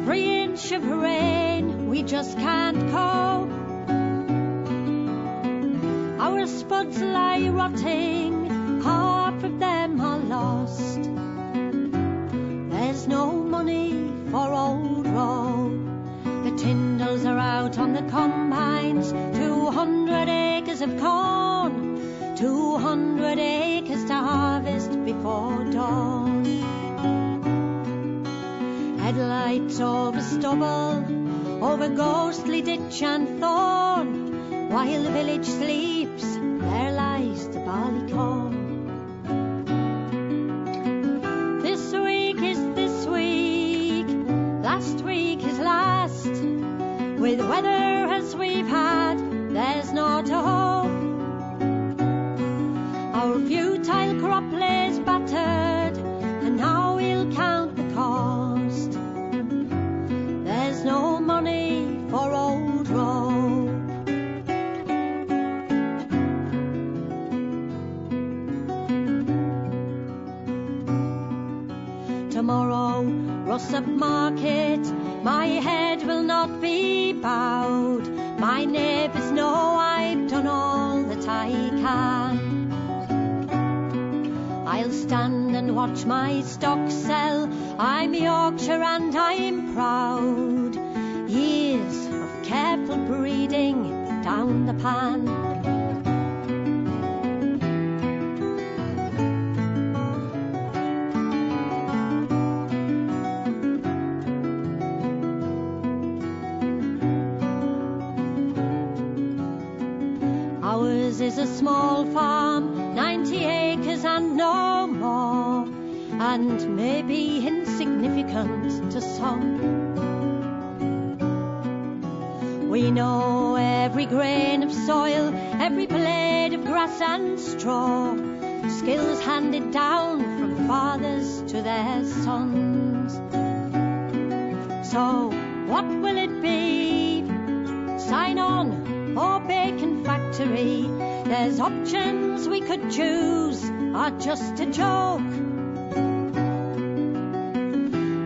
Three 0.05 0.41
inch 0.41 0.71
of 0.71 0.83
rain 0.83 1.87
we 1.87 2.01
just 2.01 2.35
can't 2.39 2.89
cope. 2.89 3.52
Our 6.43 6.49
spuds 6.49 6.99
lie 6.99 7.47
rotting, 7.47 8.81
half 8.81 9.41
of 9.45 9.59
them 9.59 10.01
are 10.01 10.17
lost. 10.17 11.03
There's 12.69 13.07
no 13.07 13.31
money 13.31 14.11
for 14.29 14.51
old 14.51 15.07
rope. 15.07 15.79
The 16.43 16.51
Tyndalls 16.61 17.23
are 17.25 17.39
out 17.39 17.79
on 17.79 17.93
the 17.93 18.01
combines, 18.01 19.13
200 19.37 20.27
acres 20.27 20.81
of 20.81 20.99
corn, 20.99 22.35
200 22.35 23.39
acres 23.39 24.03
to 24.03 24.13
harvest 24.13 24.91
before 25.05 25.63
dawn. 25.71 26.43
Headlights 28.99 29.79
over 29.79 30.19
stubble 30.19 31.05
over 31.63 31.87
ghostly 31.87 32.61
ditch 32.61 33.01
and 33.01 33.39
thorn. 33.39 34.23
While 34.73 35.03
the 35.03 35.11
village 35.11 35.45
sleeps, 35.45 36.32
This 41.63 41.91
week 41.93 42.37
is 42.43 42.59
this 42.75 43.07
week, 43.07 44.05
last 44.61 45.01
week 45.01 45.43
is 45.43 45.57
last. 45.57 46.27
With 46.27 47.39
weather 47.39 48.13
as 48.13 48.35
we've 48.35 48.67
had, 48.67 49.17
there's 49.51 49.91
not 49.91 50.29
a 50.29 50.52
Rossop 73.53 73.85
Market, 73.85 74.81
my 75.21 75.45
head 75.45 76.01
will 76.07 76.23
not 76.23 76.59
be 76.59 77.13
bowed. 77.13 78.07
My 78.39 78.65
neighbours 78.65 79.29
know 79.29 79.75
I've 79.77 80.27
done 80.27 80.47
all 80.47 81.03
that 81.03 81.27
I 81.29 81.51
can. 81.83 82.73
I'll 84.65 84.89
stand 84.89 85.55
and 85.55 85.75
watch 85.75 86.03
my 86.03 86.41
stock 86.41 86.89
sell. 86.89 87.47
I'm 87.77 88.15
Yorkshire 88.15 88.81
and 88.81 89.15
I'm 89.15 89.75
proud. 89.75 90.75
Years 91.29 92.07
of 92.07 92.43
careful 92.43 92.97
breeding 93.05 93.83
down 94.23 94.65
the 94.65 94.73
pan. 94.73 95.42
Is 111.33 111.49
a 111.49 111.57
small 111.57 112.05
farm, 112.11 112.93
90 112.93 113.43
acres 113.43 114.05
and 114.05 114.37
no 114.37 114.85
more, 114.85 115.65
and 116.21 116.75
maybe 116.75 117.47
insignificant 117.47 118.91
to 118.91 119.01
some. 119.01 119.49
We 122.69 122.91
know 122.91 123.55
every 123.55 124.05
grain 124.05 124.61
of 124.61 124.71
soil, 124.71 125.33
every 125.59 125.87
blade 125.87 126.53
of 126.53 126.65
grass 126.65 127.01
and 127.01 127.39
straw, 127.39 128.15
skills 128.79 129.19
handed 129.23 129.71
down 129.71 130.21
from 130.37 130.67
fathers 130.67 131.41
to 131.51 131.63
their 131.63 132.05
sons. 132.25 133.13
So, 134.91 135.31
what 135.65 135.85
will 135.85 136.17
it 136.17 136.41
be? 136.43 137.23
Sign 137.97 138.37
on 138.37 139.17
or 139.17 139.39
bacon 139.39 140.03
factory? 140.03 141.02
There's 141.25 141.59
options 141.59 142.47
we 142.49 142.61
could 142.61 142.91
choose, 142.91 143.63
are 143.95 144.11
just 144.11 144.59
a 144.59 144.65
joke. 144.65 145.21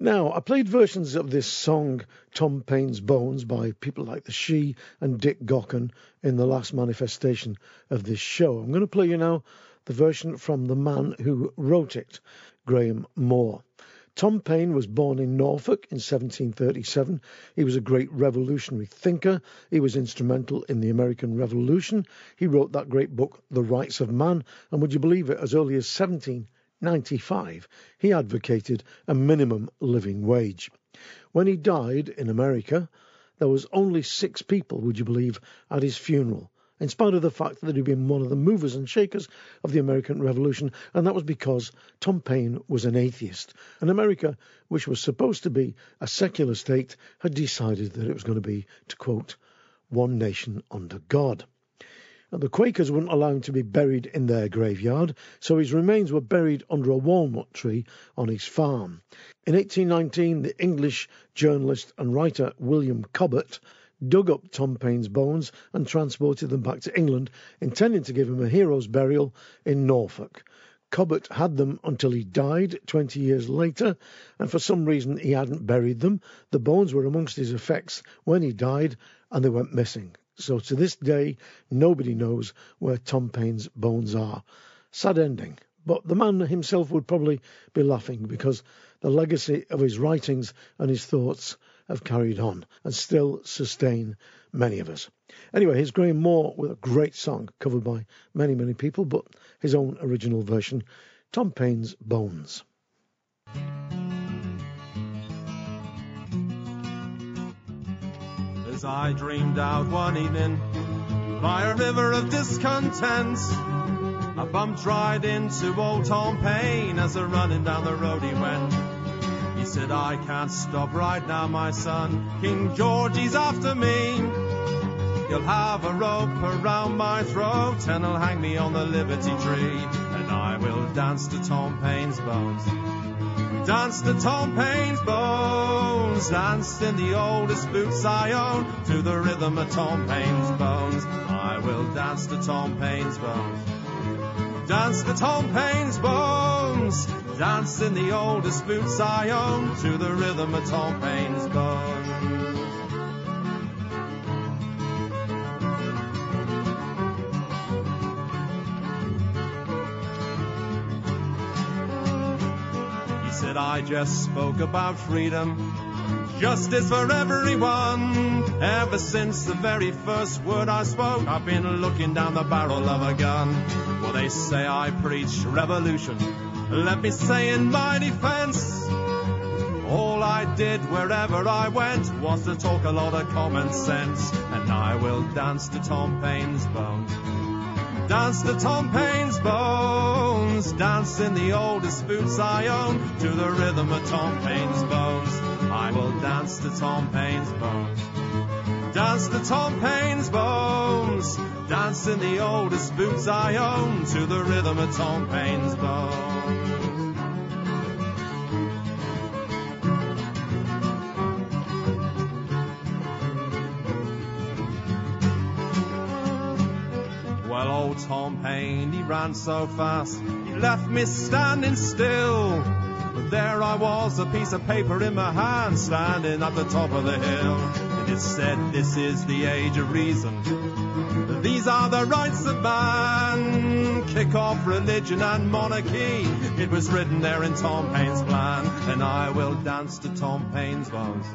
Now, 0.00 0.32
I 0.32 0.40
played 0.40 0.68
versions 0.68 1.14
of 1.14 1.30
this 1.30 1.46
song, 1.46 2.02
Tom 2.34 2.62
Paine's 2.62 2.98
Bones, 2.98 3.44
by 3.44 3.70
people 3.70 4.04
like 4.04 4.24
the 4.24 4.32
Shee 4.32 4.74
and 5.00 5.20
Dick 5.20 5.46
Gaughan 5.46 5.92
in 6.20 6.34
the 6.36 6.46
last 6.46 6.74
manifestation 6.74 7.56
of 7.90 8.02
this 8.02 8.18
show. 8.18 8.58
I'm 8.58 8.70
going 8.70 8.80
to 8.80 8.88
play 8.88 9.06
you 9.06 9.16
now 9.16 9.44
the 9.84 9.92
version 9.92 10.36
from 10.36 10.66
the 10.66 10.74
man 10.74 11.14
who 11.20 11.52
wrote 11.56 11.94
it, 11.94 12.18
Graham 12.66 13.06
Moore. 13.14 13.62
Tom 14.16 14.40
Paine 14.40 14.74
was 14.74 14.88
born 14.88 15.20
in 15.20 15.36
Norfolk 15.36 15.86
in 15.92 15.98
1737. 15.98 17.20
He 17.54 17.62
was 17.62 17.76
a 17.76 17.80
great 17.80 18.10
revolutionary 18.10 18.86
thinker. 18.86 19.40
He 19.70 19.78
was 19.78 19.94
instrumental 19.94 20.64
in 20.64 20.80
the 20.80 20.90
American 20.90 21.36
Revolution. 21.36 22.04
He 22.34 22.48
wrote 22.48 22.72
that 22.72 22.88
great 22.88 23.14
book, 23.14 23.44
The 23.48 23.62
Rights 23.62 24.00
of 24.00 24.10
Man, 24.10 24.42
and 24.72 24.82
would 24.82 24.92
you 24.92 24.98
believe 24.98 25.30
it, 25.30 25.38
as 25.38 25.54
early 25.54 25.76
as 25.76 25.86
17 25.86 26.48
95, 26.84 27.66
he 27.98 28.12
advocated 28.12 28.84
a 29.08 29.14
minimum 29.14 29.68
living 29.80 30.26
wage. 30.26 30.70
When 31.32 31.46
he 31.46 31.56
died 31.56 32.08
in 32.08 32.30
America, 32.30 32.88
there 33.38 33.48
was 33.48 33.66
only 33.72 34.02
six 34.02 34.42
people, 34.42 34.80
would 34.82 34.98
you 34.98 35.04
believe, 35.04 35.40
at 35.70 35.82
his 35.82 35.96
funeral, 35.96 36.52
in 36.78 36.88
spite 36.88 37.14
of 37.14 37.22
the 37.22 37.30
fact 37.30 37.60
that 37.62 37.74
he'd 37.74 37.84
been 37.84 38.08
one 38.08 38.22
of 38.22 38.28
the 38.28 38.36
movers 38.36 38.76
and 38.76 38.88
shakers 38.88 39.28
of 39.64 39.72
the 39.72 39.80
American 39.80 40.22
Revolution, 40.22 40.70
and 40.92 41.06
that 41.06 41.14
was 41.14 41.24
because 41.24 41.72
Tom 41.98 42.20
Paine 42.20 42.62
was 42.68 42.84
an 42.84 42.94
atheist. 42.94 43.54
And 43.80 43.90
America, 43.90 44.36
which 44.68 44.86
was 44.86 45.00
supposed 45.00 45.42
to 45.44 45.50
be 45.50 45.74
a 46.00 46.06
secular 46.06 46.54
state, 46.54 46.96
had 47.18 47.34
decided 47.34 47.92
that 47.92 48.08
it 48.08 48.14
was 48.14 48.24
going 48.24 48.40
to 48.40 48.48
be, 48.48 48.66
to 48.88 48.96
quote, 48.96 49.36
one 49.88 50.18
nation 50.18 50.62
under 50.70 50.98
God. 50.98 51.44
The 52.36 52.48
Quakers 52.48 52.90
wouldn't 52.90 53.12
allow 53.12 53.30
him 53.30 53.42
to 53.42 53.52
be 53.52 53.62
buried 53.62 54.06
in 54.06 54.26
their 54.26 54.48
graveyard, 54.48 55.14
so 55.38 55.58
his 55.58 55.72
remains 55.72 56.10
were 56.10 56.20
buried 56.20 56.64
under 56.68 56.90
a 56.90 56.96
walnut 56.96 57.54
tree 57.54 57.84
on 58.16 58.26
his 58.26 58.42
farm. 58.42 59.02
In 59.46 59.54
1819, 59.54 60.42
the 60.42 60.60
English 60.60 61.08
journalist 61.36 61.92
and 61.96 62.12
writer 62.12 62.52
William 62.58 63.04
Cobbett 63.12 63.60
dug 64.08 64.30
up 64.30 64.50
Tom 64.50 64.74
Paine's 64.74 65.06
bones 65.06 65.52
and 65.72 65.86
transported 65.86 66.50
them 66.50 66.62
back 66.62 66.80
to 66.80 66.98
England, 66.98 67.30
intending 67.60 68.02
to 68.02 68.12
give 68.12 68.28
him 68.28 68.42
a 68.42 68.48
hero's 68.48 68.88
burial 68.88 69.32
in 69.64 69.86
Norfolk. 69.86 70.42
Cobbett 70.90 71.28
had 71.28 71.56
them 71.56 71.78
until 71.84 72.10
he 72.10 72.24
died 72.24 72.80
20 72.86 73.20
years 73.20 73.48
later, 73.48 73.96
and 74.40 74.50
for 74.50 74.58
some 74.58 74.86
reason 74.86 75.18
he 75.18 75.30
hadn't 75.30 75.68
buried 75.68 76.00
them. 76.00 76.20
The 76.50 76.58
bones 76.58 76.92
were 76.92 77.04
amongst 77.06 77.36
his 77.36 77.52
effects 77.52 78.02
when 78.24 78.42
he 78.42 78.52
died, 78.52 78.96
and 79.30 79.44
they 79.44 79.50
went 79.50 79.72
missing. 79.72 80.16
So 80.36 80.58
to 80.58 80.74
this 80.74 80.96
day, 80.96 81.36
nobody 81.70 82.14
knows 82.14 82.52
where 82.78 82.98
Tom 82.98 83.28
Paine's 83.28 83.68
bones 83.68 84.14
are. 84.14 84.42
Sad 84.90 85.18
ending. 85.18 85.58
But 85.86 86.06
the 86.06 86.14
man 86.14 86.40
himself 86.40 86.90
would 86.90 87.06
probably 87.06 87.40
be 87.72 87.82
laughing 87.82 88.24
because 88.24 88.62
the 89.00 89.10
legacy 89.10 89.66
of 89.70 89.80
his 89.80 89.98
writings 89.98 90.54
and 90.78 90.88
his 90.88 91.04
thoughts 91.04 91.56
have 91.88 92.04
carried 92.04 92.40
on 92.40 92.64
and 92.84 92.94
still 92.94 93.42
sustain 93.44 94.16
many 94.52 94.78
of 94.78 94.88
us. 94.88 95.10
Anyway, 95.52 95.76
here's 95.76 95.90
Graham 95.90 96.16
Moore 96.16 96.54
with 96.56 96.70
a 96.70 96.76
great 96.76 97.14
song 97.14 97.50
covered 97.60 97.84
by 97.84 98.06
many, 98.32 98.54
many 98.54 98.72
people, 98.72 99.04
but 99.04 99.26
his 99.60 99.74
own 99.74 99.98
original 100.00 100.42
version 100.42 100.84
Tom 101.32 101.50
Paine's 101.50 101.94
Bones. 101.96 102.62
As 108.74 108.84
I 108.84 109.12
dreamed 109.12 109.56
out 109.56 109.86
one 109.86 110.16
evening 110.16 110.60
by 111.40 111.70
a 111.70 111.76
river 111.76 112.10
of 112.10 112.28
discontent. 112.28 113.38
I 114.36 114.48
bumped 114.50 114.84
right 114.84 115.24
into 115.24 115.80
old 115.80 116.06
Tom 116.06 116.40
Paine 116.42 116.98
as 116.98 117.14
a 117.14 117.24
running 117.24 117.62
down 117.62 117.84
the 117.84 117.94
road 117.94 118.22
he 118.22 118.34
went. 118.34 118.74
He 119.58 119.64
said, 119.64 119.92
I 119.92 120.16
can't 120.16 120.50
stop 120.50 120.92
right 120.92 121.24
now, 121.26 121.46
my 121.46 121.70
son. 121.70 122.28
King 122.40 122.74
George, 122.74 123.16
after 123.16 123.76
me. 123.76 124.16
He'll 125.28 125.42
have 125.42 125.84
a 125.84 125.92
rope 125.92 126.42
around 126.42 126.96
my 126.96 127.22
throat 127.22 127.86
and 127.88 128.04
he'll 128.04 128.16
hang 128.16 128.40
me 128.40 128.56
on 128.56 128.72
the 128.72 128.84
Liberty 128.84 129.30
Tree. 129.44 129.78
And 130.16 130.30
I 130.30 130.58
will 130.58 130.92
dance 130.94 131.28
to 131.28 131.42
Tom 131.44 131.78
Paine's 131.80 132.18
bones. 132.18 132.62
Dance 133.66 134.02
to 134.02 134.14
Tom 134.14 134.56
Paine's 134.56 135.00
bones. 135.00 136.28
Dance 136.28 136.82
in 136.82 136.96
the 136.96 137.14
oldest 137.14 137.70
boots 137.72 138.04
I 138.04 138.32
own 138.32 138.84
to 138.86 139.02
the 139.02 139.18
rhythm 139.18 139.56
of 139.58 139.70
Tom 139.70 140.06
Paine's 140.06 140.50
bones. 140.58 141.04
I 141.06 141.58
will 141.58 141.84
dance 141.94 142.26
to 142.26 142.42
Tom 142.42 142.78
Paine's 142.78 143.16
bones. 143.18 144.68
Dance 144.68 145.02
to 145.02 145.14
Tom 145.14 145.52
Paine's 145.52 145.98
bones. 145.98 147.06
Dance 147.38 147.80
in 147.80 147.94
the 147.94 148.12
oldest 148.12 148.66
boots 148.66 149.00
I 149.00 149.30
own 149.30 149.76
to 149.76 149.96
the 149.96 150.12
rhythm 150.12 150.54
of 150.54 150.64
Tom 150.66 151.00
Paine's 151.00 151.46
bones. 151.48 152.33
Said 163.54 163.62
I 163.62 163.80
just 163.82 164.24
spoke 164.24 164.58
about 164.60 164.98
freedom, 164.98 165.56
justice 166.40 166.88
for 166.88 167.10
everyone. 167.12 168.62
Ever 168.62 168.98
since 168.98 169.44
the 169.44 169.54
very 169.54 169.92
first 169.92 170.42
word 170.42 170.68
I 170.68 170.82
spoke, 170.82 171.26
I've 171.28 171.44
been 171.44 171.64
looking 171.80 172.14
down 172.14 172.34
the 172.34 172.42
barrel 172.42 172.88
of 172.88 173.02
a 173.02 173.14
gun. 173.14 173.50
Well, 174.02 174.12
they 174.12 174.28
say 174.28 174.66
I 174.66 174.90
preach 175.02 175.44
revolution. 175.46 176.18
Let 176.70 177.00
me 177.00 177.10
say 177.10 177.50
in 177.50 177.70
my 177.70 177.98
defense, 177.98 178.88
all 179.88 180.22
I 180.22 180.52
did 180.56 180.80
wherever 180.90 181.48
I 181.48 181.68
went 181.68 182.12
was 182.20 182.44
to 182.46 182.56
talk 182.56 182.84
a 182.84 182.90
lot 182.90 183.14
of 183.14 183.28
common 183.30 183.72
sense, 183.72 184.32
and 184.32 184.70
I 184.70 184.96
will 184.96 185.22
dance 185.34 185.68
to 185.68 185.78
Tom 185.78 186.20
Paine's 186.20 186.66
bones. 186.66 187.12
Dance 188.08 188.42
to 188.42 188.54
Tom 188.58 188.92
Paine's 188.92 189.38
bones. 189.38 190.72
Dance 190.72 191.20
in 191.20 191.34
the 191.34 191.52
oldest 191.52 192.06
boots 192.06 192.38
I 192.38 192.66
own 192.66 192.98
to 193.20 193.28
the 193.30 193.50
rhythm 193.50 193.90
of 193.92 194.06
Tom 194.08 194.38
Paine's 194.44 194.82
bones. 194.84 195.30
I 195.70 195.90
will 195.90 196.12
dance 196.20 196.58
to 196.58 196.70
Tom 196.70 197.10
Paine's 197.10 197.50
bones. 197.52 198.00
Dance 198.94 199.28
to 199.28 199.40
Tom 199.40 199.80
Paine's 199.80 200.28
bones. 200.28 201.36
Dance 201.68 202.06
in 202.06 202.20
the 202.20 202.40
oldest 202.40 202.94
boots 202.94 203.26
I 203.26 203.56
own 203.56 204.04
to 204.06 204.26
the 204.26 204.44
rhythm 204.44 204.78
of 204.78 204.94
Tom 204.94 205.26
Paine's 205.28 205.74
bones. 205.74 206.83
Old 217.94 218.08
Tom 218.08 218.42
Paine, 218.42 218.92
he 218.92 219.02
ran 219.02 219.34
so 219.34 219.66
fast, 219.66 220.20
he 220.20 220.54
left 220.54 220.88
me 220.88 221.04
standing 221.04 221.76
still. 221.76 222.62
But 223.14 223.30
there 223.30 223.62
I 223.62 223.76
was, 223.76 224.18
a 224.18 224.26
piece 224.26 224.52
of 224.52 224.66
paper 224.66 225.02
in 225.02 225.14
my 225.14 225.32
hand, 225.32 225.78
standing 225.78 226.42
at 226.42 226.54
the 226.54 226.64
top 226.64 226.90
of 226.92 227.04
the 227.04 227.18
hill. 227.18 227.54
And 227.54 228.08
it 228.10 228.18
said, 228.18 228.72
This 228.72 228.96
is 228.96 229.24
the 229.26 229.44
age 229.44 229.76
of 229.76 229.92
reason. 229.92 231.42
These 231.42 231.68
are 231.68 231.88
the 231.88 232.04
rights 232.06 232.44
of 232.46 232.60
man. 232.62 234.08
Kick 234.08 234.34
off 234.34 234.66
religion 234.66 235.22
and 235.22 235.50
monarchy. 235.50 236.26
It 236.60 236.70
was 236.70 236.90
written 236.90 237.20
there 237.20 237.44
in 237.44 237.54
Tom 237.54 237.94
Paine's 237.94 238.22
plan. 238.22 238.66
And 238.90 239.02
I 239.02 239.30
will 239.30 239.54
dance 239.54 239.98
to 239.98 240.08
Tom 240.16 240.50
Paine's 240.52 240.90
bones. 240.90 241.26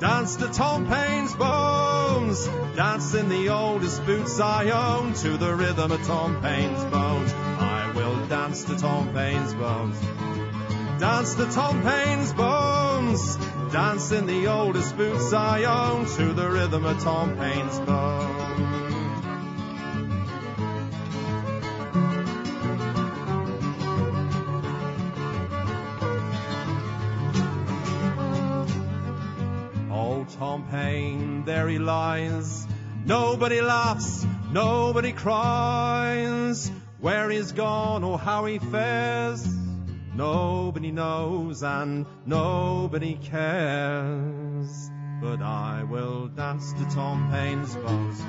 Dance 0.00 0.36
to 0.36 0.48
Tom 0.48 0.86
Paine's 0.86 1.34
bones. 1.34 2.46
Dance 2.74 3.12
in 3.12 3.28
the 3.28 3.50
oldest 3.50 4.06
boots 4.06 4.40
I 4.40 4.70
own 4.70 5.12
to 5.12 5.36
the 5.36 5.54
rhythm 5.54 5.92
of 5.92 6.02
Tom 6.06 6.40
Paine's 6.40 6.82
bones. 6.84 7.30
I 7.34 7.92
will 7.94 8.26
dance 8.26 8.64
to 8.64 8.78
Tom 8.78 9.12
Paine's 9.12 9.52
bones. 9.52 10.00
Dance 10.98 11.34
to 11.34 11.44
Tom 11.50 11.82
Paine's 11.82 12.32
bones. 12.32 13.36
Dance 13.72 14.10
in 14.12 14.24
the 14.24 14.46
oldest 14.46 14.96
boots 14.96 15.34
I 15.34 15.64
own 15.64 16.06
to 16.16 16.32
the 16.32 16.48
rhythm 16.48 16.86
of 16.86 17.02
Tom 17.02 17.36
Paine's 17.36 17.78
bones. 17.80 18.89
Tom 30.60 30.70
Paine, 30.70 31.44
there 31.44 31.68
he 31.68 31.78
lies, 31.78 32.66
Nobody 33.04 33.62
laughs, 33.62 34.26
nobody 34.50 35.12
cries. 35.12 36.70
Where 37.00 37.30
he's 37.30 37.52
gone 37.52 38.04
or 38.04 38.18
how 38.18 38.44
he 38.44 38.58
fares, 38.58 39.46
nobody 40.14 40.90
knows 40.90 41.62
and 41.62 42.04
nobody 42.26 43.14
cares. 43.14 44.90
But 45.22 45.40
I 45.40 45.84
will 45.84 46.28
dance 46.28 46.74
to 46.74 46.84
Tom 46.94 47.30
Paine's 47.32 47.74
bones. 47.76 48.20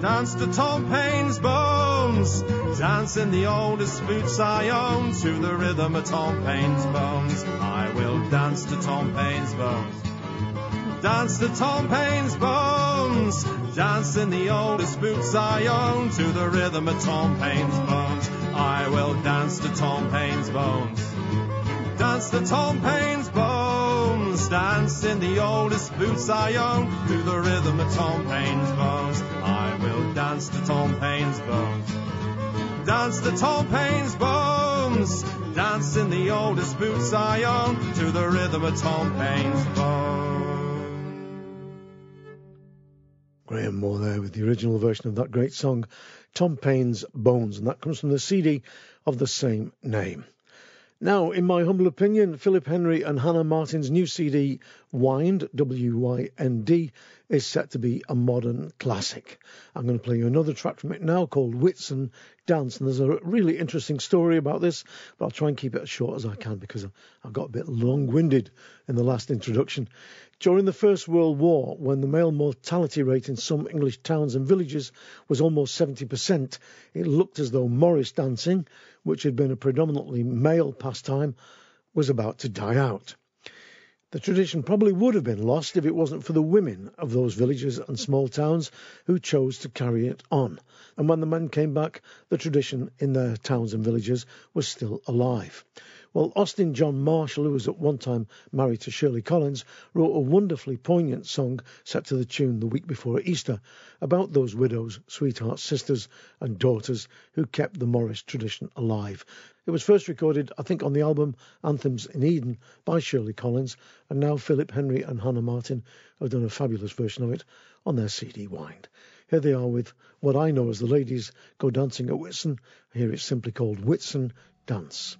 Dance 0.00 0.34
to 0.36 0.46
Tom 0.52 0.88
Paine's 0.88 1.40
bones. 1.40 2.42
Dance 2.78 3.16
in 3.16 3.32
the 3.32 3.46
oldest 3.46 4.06
boots 4.06 4.38
I 4.38 4.68
own 4.68 5.12
to 5.12 5.32
the 5.40 5.56
rhythm 5.56 5.96
of 5.96 6.04
Tom 6.04 6.44
Paine's 6.44 6.86
bones. 6.86 7.44
I 7.44 7.90
will 7.94 8.30
dance 8.30 8.64
to 8.66 8.80
Tom 8.80 9.12
Paine's 9.12 9.54
bones. 9.54 10.11
Dance 11.02 11.38
to 11.40 11.48
Tom 11.48 11.88
Paine's 11.88 12.36
bones. 12.36 13.42
Dance 13.74 14.16
in 14.16 14.30
the 14.30 14.50
oldest 14.50 15.00
boots 15.00 15.34
I 15.34 15.66
own 15.66 16.10
to 16.10 16.22
the 16.22 16.48
rhythm 16.48 16.86
of 16.86 17.02
Tom 17.02 17.40
Paine's 17.40 17.76
bones. 17.80 18.30
I 18.54 18.86
will 18.88 19.20
dance 19.20 19.58
to 19.58 19.74
Tom 19.74 20.12
Paine's 20.12 20.48
bones. 20.50 21.00
Dance 21.98 22.30
to 22.30 22.46
Tom 22.46 22.80
Paine's 22.80 23.28
bones. 23.30 24.48
Dance 24.48 25.02
in 25.02 25.18
the 25.18 25.40
oldest 25.40 25.98
boots 25.98 26.28
I 26.28 26.54
own 26.54 26.88
to 27.08 27.22
the 27.24 27.40
rhythm 27.40 27.80
of 27.80 27.92
Tom 27.92 28.24
Paine's 28.26 28.70
bones. 28.70 29.22
I 29.42 29.76
will 29.82 30.14
dance 30.14 30.50
to 30.50 30.64
Tom 30.64 31.00
Paine's 31.00 31.40
bones. 31.40 31.90
Dance 32.86 33.20
to 33.22 33.36
Tom 33.36 33.66
Paine's 33.66 34.14
bones. 34.14 35.24
Dance 35.56 35.96
in 35.96 36.10
the 36.10 36.30
oldest 36.30 36.78
boots 36.78 37.12
I 37.12 37.42
own 37.42 37.92
to 37.94 38.12
the 38.12 38.28
rhythm 38.28 38.62
of 38.62 38.80
Tom 38.80 39.16
Paine's 39.16 39.64
bones. 39.76 40.51
Graham 43.52 43.76
Moore 43.76 43.98
there 43.98 44.22
with 44.22 44.32
the 44.32 44.48
original 44.48 44.78
version 44.78 45.08
of 45.08 45.16
that 45.16 45.30
great 45.30 45.52
song, 45.52 45.84
Tom 46.32 46.56
Paine's 46.56 47.04
Bones, 47.12 47.58
and 47.58 47.66
that 47.66 47.82
comes 47.82 48.00
from 48.00 48.08
the 48.08 48.18
CD 48.18 48.62
of 49.04 49.18
the 49.18 49.26
same 49.26 49.74
name. 49.82 50.24
Now, 51.02 51.32
in 51.32 51.44
my 51.44 51.62
humble 51.62 51.86
opinion, 51.86 52.38
Phillip 52.38 52.64
Henry 52.64 53.02
and 53.02 53.20
Hannah 53.20 53.44
Martin's 53.44 53.90
new 53.90 54.06
CD, 54.06 54.60
Wynd, 54.90 55.50
W 55.54 55.98
Y 55.98 56.30
N 56.38 56.62
D, 56.62 56.92
is 57.28 57.44
set 57.44 57.72
to 57.72 57.78
be 57.78 58.02
a 58.08 58.14
modern 58.14 58.72
classic. 58.78 59.38
I'm 59.74 59.84
going 59.84 59.98
to 59.98 60.02
play 60.04 60.16
you 60.16 60.26
another 60.26 60.54
track 60.54 60.80
from 60.80 60.92
it 60.92 61.02
now 61.02 61.26
called 61.26 61.54
Whitsun 61.54 62.10
Dance, 62.46 62.78
and 62.78 62.86
there's 62.86 63.00
a 63.00 63.18
really 63.22 63.58
interesting 63.58 63.98
story 63.98 64.38
about 64.38 64.62
this, 64.62 64.84
but 65.18 65.26
I'll 65.26 65.30
try 65.30 65.48
and 65.48 65.58
keep 65.58 65.74
it 65.74 65.82
as 65.82 65.90
short 65.90 66.16
as 66.16 66.24
I 66.24 66.36
can 66.36 66.56
because 66.56 66.86
I've 67.22 67.32
got 67.34 67.50
a 67.50 67.52
bit 67.52 67.68
long 67.68 68.06
winded 68.06 68.50
in 68.88 68.96
the 68.96 69.04
last 69.04 69.30
introduction. 69.30 69.88
During 70.42 70.64
the 70.64 70.72
First 70.72 71.06
World 71.06 71.38
War, 71.38 71.76
when 71.78 72.00
the 72.00 72.08
male 72.08 72.32
mortality 72.32 73.04
rate 73.04 73.28
in 73.28 73.36
some 73.36 73.68
English 73.68 73.98
towns 73.98 74.34
and 74.34 74.44
villages 74.44 74.90
was 75.28 75.40
almost 75.40 75.80
70%, 75.80 76.58
it 76.94 77.06
looked 77.06 77.38
as 77.38 77.52
though 77.52 77.68
Morris 77.68 78.10
dancing, 78.10 78.66
which 79.04 79.22
had 79.22 79.36
been 79.36 79.52
a 79.52 79.56
predominantly 79.56 80.24
male 80.24 80.72
pastime, 80.72 81.36
was 81.94 82.10
about 82.10 82.38
to 82.38 82.48
die 82.48 82.74
out. 82.74 83.14
The 84.10 84.18
tradition 84.18 84.64
probably 84.64 84.90
would 84.90 85.14
have 85.14 85.22
been 85.22 85.46
lost 85.46 85.76
if 85.76 85.86
it 85.86 85.94
wasn't 85.94 86.24
for 86.24 86.32
the 86.32 86.42
women 86.42 86.90
of 86.98 87.12
those 87.12 87.34
villages 87.34 87.78
and 87.78 87.96
small 87.96 88.26
towns 88.26 88.72
who 89.06 89.20
chose 89.20 89.58
to 89.58 89.68
carry 89.68 90.08
it 90.08 90.24
on. 90.28 90.58
And 90.96 91.08
when 91.08 91.20
the 91.20 91.26
men 91.26 91.50
came 91.50 91.72
back, 91.72 92.02
the 92.30 92.36
tradition 92.36 92.90
in 92.98 93.12
their 93.12 93.36
towns 93.36 93.74
and 93.74 93.84
villages 93.84 94.26
was 94.54 94.66
still 94.66 95.02
alive. 95.06 95.64
Well, 96.14 96.30
Austin 96.36 96.74
John 96.74 97.00
Marshall, 97.00 97.44
who 97.44 97.52
was 97.52 97.68
at 97.68 97.78
one 97.78 97.96
time 97.96 98.26
married 98.52 98.82
to 98.82 98.90
Shirley 98.90 99.22
Collins, 99.22 99.64
wrote 99.94 100.14
a 100.14 100.20
wonderfully 100.20 100.76
poignant 100.76 101.24
song 101.24 101.60
set 101.84 102.04
to 102.06 102.16
the 102.16 102.26
tune 102.26 102.60
the 102.60 102.66
week 102.66 102.86
before 102.86 103.22
Easter 103.22 103.62
about 103.98 104.30
those 104.30 104.54
widows, 104.54 105.00
sweethearts, 105.06 105.62
sisters, 105.62 106.08
and 106.38 106.58
daughters 106.58 107.08
who 107.32 107.46
kept 107.46 107.80
the 107.80 107.86
Morris 107.86 108.20
tradition 108.20 108.68
alive. 108.76 109.24
It 109.64 109.70
was 109.70 109.82
first 109.82 110.06
recorded, 110.06 110.52
I 110.58 110.64
think, 110.64 110.82
on 110.82 110.92
the 110.92 111.00
album 111.00 111.34
Anthems 111.64 112.04
in 112.04 112.22
Eden 112.22 112.58
by 112.84 112.98
Shirley 112.98 113.32
Collins, 113.32 113.78
and 114.10 114.20
now 114.20 114.36
Phillip 114.36 114.70
Henry 114.70 115.00
and 115.00 115.18
Hannah 115.18 115.40
Martin 115.40 115.82
have 116.20 116.28
done 116.28 116.44
a 116.44 116.50
fabulous 116.50 116.92
version 116.92 117.24
of 117.24 117.32
it 117.32 117.42
on 117.86 117.96
their 117.96 118.10
CD 118.10 118.46
Wynd. 118.48 118.86
Here 119.30 119.40
they 119.40 119.54
are 119.54 119.66
with 119.66 119.94
what 120.20 120.36
I 120.36 120.50
know 120.50 120.68
as 120.68 120.78
the 120.78 120.86
ladies 120.86 121.32
go 121.56 121.70
dancing 121.70 122.10
at 122.10 122.18
Whitsun. 122.18 122.58
Here 122.92 123.10
it's 123.10 123.24
simply 123.24 123.52
called 123.52 123.78
Whitsun 123.78 124.32
Dance. 124.66 125.16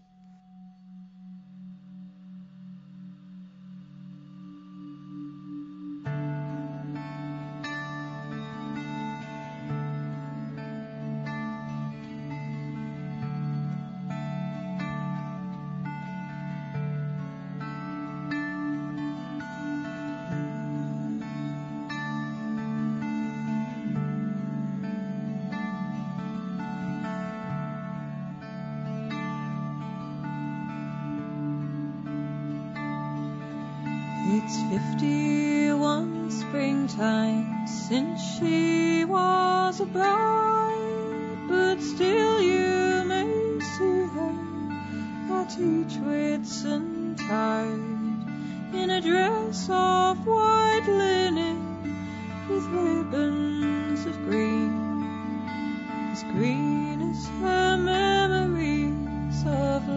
At 45.42 45.58
each 45.58 45.96
Whitsuntide 45.98 47.24
in 48.74 48.90
a 48.90 49.00
dress 49.00 49.68
of 49.68 50.24
white 50.24 50.86
linen 50.86 51.58
with 52.48 52.64
ribbons 52.66 54.06
of 54.06 54.14
green, 54.28 54.70
as 56.12 56.22
green 56.34 57.02
as 57.10 57.26
her 57.40 57.76
memories 57.76 59.42
of 59.44 59.91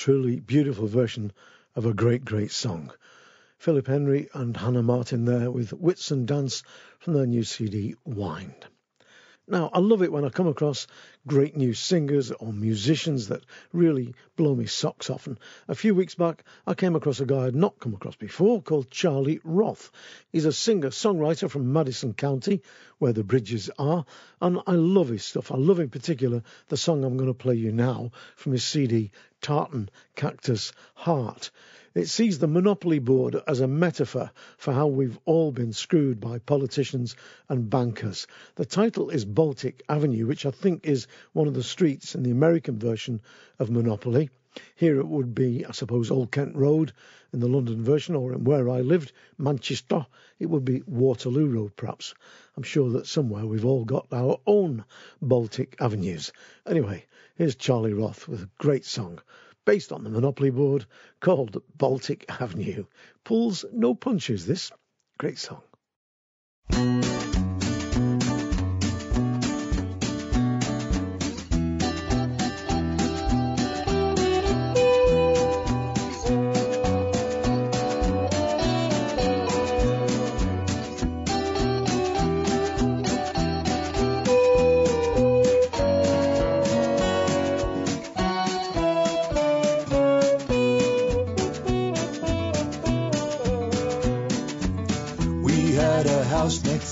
truly 0.00 0.40
beautiful 0.40 0.86
version 0.86 1.30
of 1.76 1.84
a 1.84 1.92
great, 1.92 2.24
great 2.24 2.50
song. 2.50 2.90
Phillip 3.58 3.86
Henry 3.86 4.30
and 4.32 4.56
Hannah 4.56 4.82
Martin 4.82 5.26
there 5.26 5.50
with 5.50 5.72
Whitsun 5.72 6.24
Dance 6.24 6.62
from 7.00 7.12
their 7.12 7.26
new 7.26 7.44
CD 7.44 7.94
Wynd. 8.06 8.66
Now, 9.46 9.68
I 9.74 9.80
love 9.80 10.00
it 10.02 10.12
when 10.12 10.24
I 10.24 10.30
come 10.30 10.46
across 10.46 10.86
great 11.26 11.56
new 11.56 11.74
singers 11.74 12.30
or 12.30 12.52
musicians 12.52 13.28
that 13.28 13.44
really 13.72 14.14
blow 14.36 14.54
me 14.54 14.64
socks 14.64 15.10
off. 15.10 15.26
And 15.26 15.38
a 15.68 15.74
few 15.74 15.94
weeks 15.94 16.14
back, 16.14 16.44
I 16.66 16.74
came 16.74 16.94
across 16.94 17.20
a 17.20 17.26
guy 17.26 17.46
I'd 17.46 17.54
not 17.54 17.80
come 17.80 17.92
across 17.92 18.16
before 18.16 18.62
called 18.62 18.90
Charlie 18.90 19.40
Roth. 19.44 19.90
He's 20.30 20.44
a 20.44 20.52
singer 20.52 20.90
songwriter 20.90 21.50
from 21.50 21.72
Madison 21.72 22.14
County, 22.14 22.62
where 22.98 23.12
the 23.12 23.24
bridges 23.24 23.70
are, 23.76 24.06
and 24.40 24.60
I 24.66 24.76
love 24.76 25.08
his 25.08 25.24
stuff. 25.24 25.50
I 25.50 25.56
love 25.56 25.80
in 25.80 25.90
particular 25.90 26.42
the 26.68 26.76
song 26.76 27.04
I'm 27.04 27.16
going 27.16 27.28
to 27.28 27.34
play 27.34 27.56
you 27.56 27.72
now 27.72 28.12
from 28.36 28.52
his 28.52 28.64
CD 28.64 29.10
Tartan 29.40 29.88
Cactus 30.16 30.72
Heart. 30.94 31.50
It 31.94 32.06
sees 32.08 32.38
the 32.38 32.46
Monopoly 32.46 32.98
Board 32.98 33.36
as 33.48 33.60
a 33.60 33.66
metaphor 33.66 34.30
for 34.56 34.72
how 34.72 34.86
we've 34.86 35.18
all 35.24 35.50
been 35.50 35.72
screwed 35.72 36.20
by 36.20 36.38
politicians 36.38 37.16
and 37.48 37.68
bankers. 37.68 38.26
The 38.54 38.64
title 38.64 39.10
is 39.10 39.24
Baltic 39.24 39.82
Avenue, 39.88 40.26
which 40.26 40.46
I 40.46 40.50
think 40.50 40.86
is 40.86 41.08
one 41.32 41.48
of 41.48 41.54
the 41.54 41.62
streets 41.62 42.14
in 42.14 42.22
the 42.22 42.30
American 42.30 42.78
version 42.78 43.22
of 43.58 43.70
Monopoly. 43.70 44.30
Here 44.74 44.98
it 44.98 45.06
would 45.06 45.34
be, 45.34 45.64
I 45.64 45.70
suppose, 45.70 46.10
Old 46.10 46.32
Kent 46.32 46.56
Road 46.56 46.92
in 47.32 47.38
the 47.38 47.48
London 47.48 47.84
version, 47.84 48.16
or 48.16 48.32
in 48.32 48.42
where 48.42 48.68
I 48.68 48.80
lived, 48.80 49.12
Manchester, 49.38 50.06
it 50.38 50.46
would 50.46 50.64
be 50.64 50.82
Waterloo 50.86 51.46
Road, 51.46 51.76
perhaps. 51.76 52.14
I'm 52.56 52.64
sure 52.64 52.90
that 52.90 53.06
somewhere 53.06 53.46
we've 53.46 53.64
all 53.64 53.84
got 53.84 54.08
our 54.12 54.40
own 54.46 54.84
Baltic 55.22 55.76
avenues. 55.80 56.32
Anyway, 56.66 57.06
here's 57.36 57.54
Charlie 57.54 57.92
Roth 57.92 58.26
with 58.26 58.42
a 58.42 58.50
great 58.58 58.84
song 58.84 59.20
based 59.64 59.92
on 59.92 60.02
the 60.02 60.10
Monopoly 60.10 60.50
board 60.50 60.84
called 61.20 61.62
Baltic 61.76 62.24
Avenue. 62.40 62.86
Pulls 63.22 63.64
no 63.72 63.94
punches, 63.94 64.46
this. 64.46 64.72
Great 65.16 65.38
song. 65.38 65.62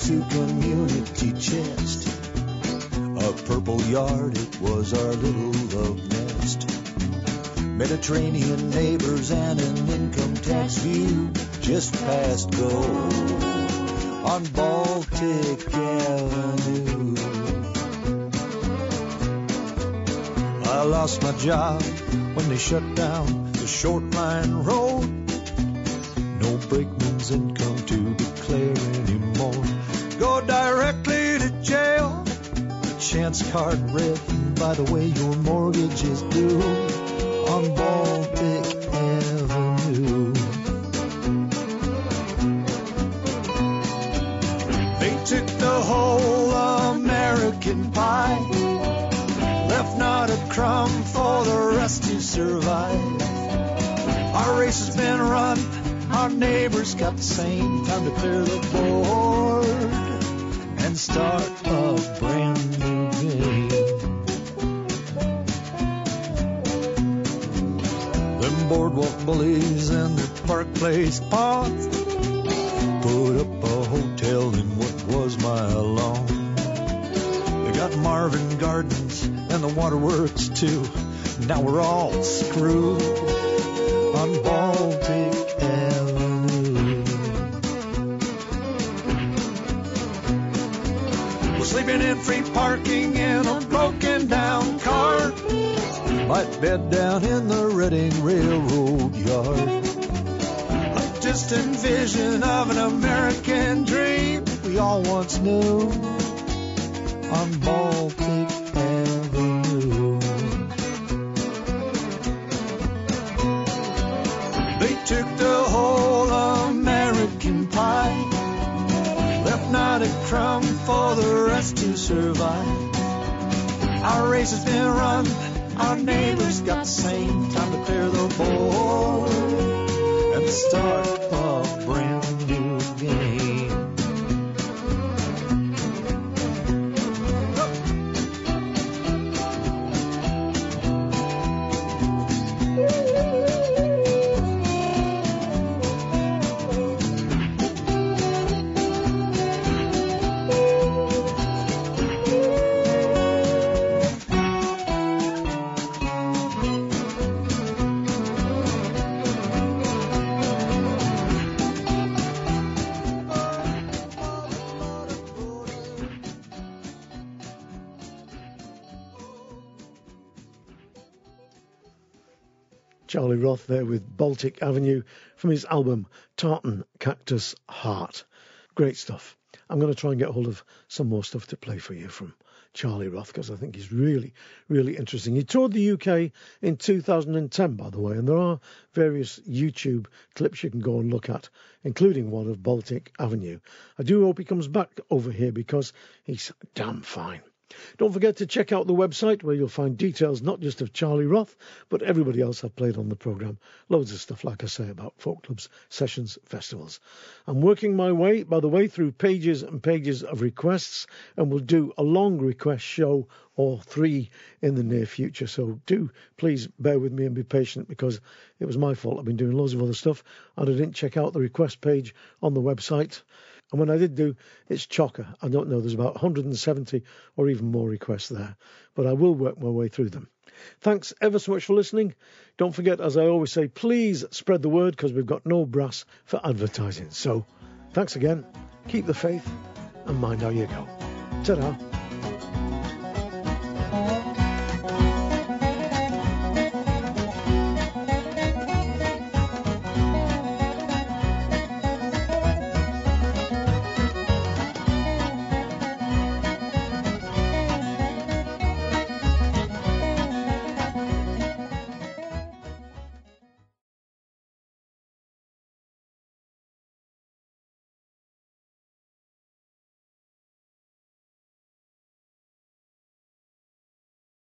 To 0.09 0.25
Community 0.31 1.33
Chest. 1.33 2.07
A 2.97 3.31
purple 3.45 3.79
yard, 3.83 4.35
it 4.35 4.59
was 4.59 4.91
our 4.91 5.13
little 5.13 5.51
love 5.77 5.99
nest. 6.09 6.67
Mediterranean 7.61 8.71
neighbors 8.71 9.29
and 9.29 9.61
an 9.61 9.89
income 9.89 10.33
tax 10.33 10.79
view 10.79 11.31
just 11.61 11.93
past 11.93 12.49
go 12.49 12.81
on 14.25 14.45
Baltic 14.45 15.71
Avenue. 15.75 17.15
I 20.65 20.81
lost 20.85 21.21
my 21.21 21.33
job 21.33 21.83
when 22.33 22.49
they 22.49 22.57
shut 22.57 22.95
down 22.95 23.51
the 23.51 23.67
short 23.67 24.05
line 24.15 24.63
road. 24.63 25.07
No 26.41 26.57
brakeman's 26.67 27.29
income 27.29 27.77
to 27.77 28.15
declare 28.15 29.08
A 33.29 33.31
chance 33.31 33.51
card 33.51 33.91
read 33.91 34.19
by 34.55 34.73
the 34.73 34.91
way 34.91 35.05
your 35.05 35.35
mortgage 35.35 36.03
is 36.03 36.23
due 36.33 36.59
on 37.47 37.75
Baltic 37.75 38.65
Avenue. 38.91 40.33
They 44.99 45.15
took 45.25 45.45
the 45.59 45.79
whole 45.89 46.51
American 46.95 47.91
pie, 47.91 48.39
left 49.69 49.99
not 49.99 50.31
a 50.31 50.37
crumb 50.49 51.03
for 51.03 51.45
the 51.45 51.75
rest 51.77 52.05
to 52.05 52.19
survive. 52.19 53.21
Our 54.33 54.59
race 54.59 54.87
has 54.87 54.95
been 54.95 55.21
run, 55.21 55.59
our 56.13 56.31
neighbors 56.31 56.95
got 56.95 57.15
the 57.15 57.21
same. 57.21 57.85
Time 57.85 58.05
to 58.05 58.11
clear 58.11 58.41
the 58.41 58.59
board 58.73 59.65
and 60.83 60.97
start 60.97 61.43
a 61.65 62.17
brand 62.19 62.38
bullies 69.29 69.91
and 69.91 70.17
their 70.17 70.47
Park 70.47 70.73
Place 70.73 71.19
pawns 71.19 71.85
put 73.03 73.41
up 73.41 73.63
a 73.63 73.83
hotel 73.93 74.55
in 74.55 74.67
what 74.75 75.03
was 75.05 75.37
my 75.37 75.67
lawn. 75.67 76.25
They 77.63 77.71
got 77.73 77.95
Marvin 77.97 78.57
Gardens 78.57 79.23
and 79.23 79.61
the 79.63 79.67
waterworks 79.67 80.47
too. 80.49 80.81
Now 81.45 81.61
we're 81.61 81.79
all 81.79 82.23
screwed 82.23 83.03
on 84.15 84.41
Baltic 84.41 85.61
Avenue. 85.61 87.03
We're 91.59 91.65
sleeping 91.65 92.01
in 92.01 92.17
free 92.17 92.41
parking 92.51 93.15
in 93.15 93.45
a 93.45 93.61
broken 93.61 94.25
down 94.25 94.79
car. 94.79 95.31
Might 96.27 96.61
bed 96.61 96.89
down 96.89 97.23
in 97.23 97.47
the 97.47 97.67
Reading 97.67 98.23
Railroad 98.23 99.08
distant 101.49 101.75
vision 101.77 102.43
of 102.43 102.69
an 102.69 102.77
American 102.77 103.83
dream 103.83 104.45
we 104.63 104.77
all 104.77 105.01
once 105.01 105.39
knew 105.39 105.79
on 107.31 107.59
Baltic 107.59 108.49
Avenue. 108.75 110.19
They 114.79 114.93
took 115.05 115.37
the 115.37 115.63
whole 115.69 116.29
American 116.29 117.65
pie, 117.65 119.41
left 119.43 119.71
not 119.71 120.03
a 120.03 120.09
crumb 120.25 120.61
for 120.61 121.15
the 121.15 121.45
rest 121.47 121.77
to 121.77 121.97
survive. 121.97 122.95
Our 124.03 124.29
race 124.29 124.51
has 124.51 124.63
been 124.65 124.85
run, 124.85 125.25
our 125.77 125.97
neighbors 125.97 126.61
got 126.61 126.83
the 126.83 126.91
same 126.91 127.49
time 127.49 127.71
to 127.71 127.85
clear 127.85 128.07
the 128.07 128.27
board 128.37 129.88
start 130.51 131.07
a 131.31 131.85
brand 131.85 132.38
There 173.67 173.85
with 173.85 174.17
Baltic 174.17 174.61
Avenue 174.61 175.03
from 175.35 175.49
his 175.49 175.65
album 175.65 176.07
Tartan 176.37 176.83
Cactus 176.99 177.55
Heart. 177.67 178.25
Great 178.75 178.97
stuff. 178.97 179.37
I'm 179.69 179.79
going 179.79 179.93
to 179.93 179.99
try 179.99 180.11
and 180.11 180.19
get 180.19 180.29
hold 180.29 180.47
of 180.47 180.63
some 180.87 181.09
more 181.09 181.23
stuff 181.23 181.47
to 181.47 181.57
play 181.57 181.77
for 181.77 181.93
you 181.93 182.07
from 182.07 182.33
Charlie 182.73 183.07
Roth 183.07 183.27
because 183.27 183.49
I 183.49 183.55
think 183.55 183.75
he's 183.75 183.91
really, 183.91 184.33
really 184.67 184.95
interesting. 184.95 185.35
He 185.35 185.43
toured 185.43 185.73
the 185.73 185.91
UK 185.91 186.31
in 186.61 186.77
2010, 186.77 187.73
by 187.73 187.89
the 187.89 187.99
way, 187.99 188.17
and 188.17 188.27
there 188.27 188.37
are 188.37 188.59
various 188.93 189.39
YouTube 189.39 190.07
clips 190.35 190.63
you 190.63 190.69
can 190.69 190.79
go 190.79 190.99
and 190.99 191.11
look 191.11 191.29
at, 191.29 191.49
including 191.83 192.31
one 192.31 192.47
of 192.47 192.63
Baltic 192.63 193.11
Avenue. 193.19 193.59
I 193.97 194.03
do 194.03 194.23
hope 194.23 194.37
he 194.37 194.45
comes 194.45 194.67
back 194.67 194.99
over 195.09 195.31
here 195.31 195.51
because 195.51 195.93
he's 196.23 196.51
damn 196.75 197.01
fine. 197.01 197.41
Don't 197.97 198.13
forget 198.13 198.37
to 198.37 198.47
check 198.47 198.71
out 198.71 198.87
the 198.87 198.95
website 198.95 199.43
where 199.43 199.53
you'll 199.53 199.67
find 199.67 199.95
details 199.95 200.41
not 200.41 200.59
just 200.59 200.81
of 200.81 200.91
Charlie 200.91 201.27
Roth, 201.27 201.55
but 201.89 202.01
everybody 202.01 202.41
else 202.41 202.63
I've 202.63 202.75
played 202.75 202.97
on 202.97 203.09
the 203.09 203.15
programme. 203.15 203.59
Loads 203.89 204.11
of 204.11 204.19
stuff, 204.19 204.43
like 204.43 204.63
I 204.63 204.67
say, 204.67 204.89
about 204.89 205.13
folk 205.17 205.43
clubs, 205.43 205.69
sessions, 205.89 206.39
festivals. 206.45 206.99
I'm 207.45 207.61
working 207.61 207.95
my 207.95 208.11
way, 208.11 208.41
by 208.41 208.59
the 208.59 208.67
way, 208.67 208.87
through 208.87 209.11
pages 209.11 209.61
and 209.61 209.83
pages 209.83 210.23
of 210.23 210.41
requests, 210.41 211.05
and 211.37 211.51
we'll 211.51 211.59
do 211.59 211.93
a 211.97 212.03
long 212.03 212.39
request 212.39 212.83
show 212.83 213.27
or 213.55 213.79
three 213.81 214.29
in 214.61 214.75
the 214.75 214.83
near 214.83 215.05
future. 215.05 215.45
So 215.45 215.79
do 215.85 216.09
please 216.37 216.67
bear 216.79 216.97
with 216.97 217.11
me 217.11 217.25
and 217.25 217.35
be 217.35 217.43
patient 217.43 217.87
because 217.87 218.21
it 218.59 218.65
was 218.65 218.77
my 218.77 218.93
fault. 218.95 219.19
I've 219.19 219.25
been 219.25 219.35
doing 219.35 219.55
loads 219.55 219.73
of 219.73 219.83
other 219.83 219.93
stuff 219.93 220.23
and 220.55 220.69
I 220.69 220.71
didn't 220.71 220.93
check 220.93 221.17
out 221.17 221.33
the 221.33 221.39
request 221.39 221.81
page 221.81 222.15
on 222.41 222.53
the 222.53 222.61
website. 222.61 223.21
And 223.71 223.79
when 223.79 223.89
I 223.89 223.97
did 223.97 224.15
do, 224.15 224.35
it's 224.67 224.87
chocker. 224.87 225.27
I 225.41 225.47
don't 225.47 225.69
know, 225.69 225.79
there's 225.79 225.93
about 225.93 226.15
170 226.15 227.03
or 227.35 227.49
even 227.49 227.71
more 227.71 227.87
requests 227.87 228.29
there, 228.29 228.55
but 228.95 229.05
I 229.05 229.13
will 229.13 229.35
work 229.35 229.59
my 229.59 229.69
way 229.69 229.89
through 229.89 230.09
them. 230.09 230.27
Thanks 230.81 231.13
ever 231.21 231.39
so 231.39 231.53
much 231.53 231.65
for 231.65 231.73
listening. 231.73 232.15
Don't 232.57 232.73
forget, 232.73 232.99
as 232.99 233.15
I 233.15 233.27
always 233.27 233.51
say, 233.51 233.67
please 233.67 234.25
spread 234.31 234.61
the 234.61 234.69
word 234.69 234.95
because 234.95 235.13
we've 235.13 235.25
got 235.25 235.45
no 235.45 235.65
brass 235.65 236.05
for 236.25 236.41
advertising. 236.43 237.11
So 237.11 237.45
thanks 237.93 238.15
again, 238.15 238.45
keep 238.87 239.05
the 239.05 239.13
faith, 239.13 239.47
and 240.05 240.19
mind 240.19 240.41
how 240.41 240.49
you 240.49 240.65
go. 240.65 240.87
Ta-da. 241.43 241.88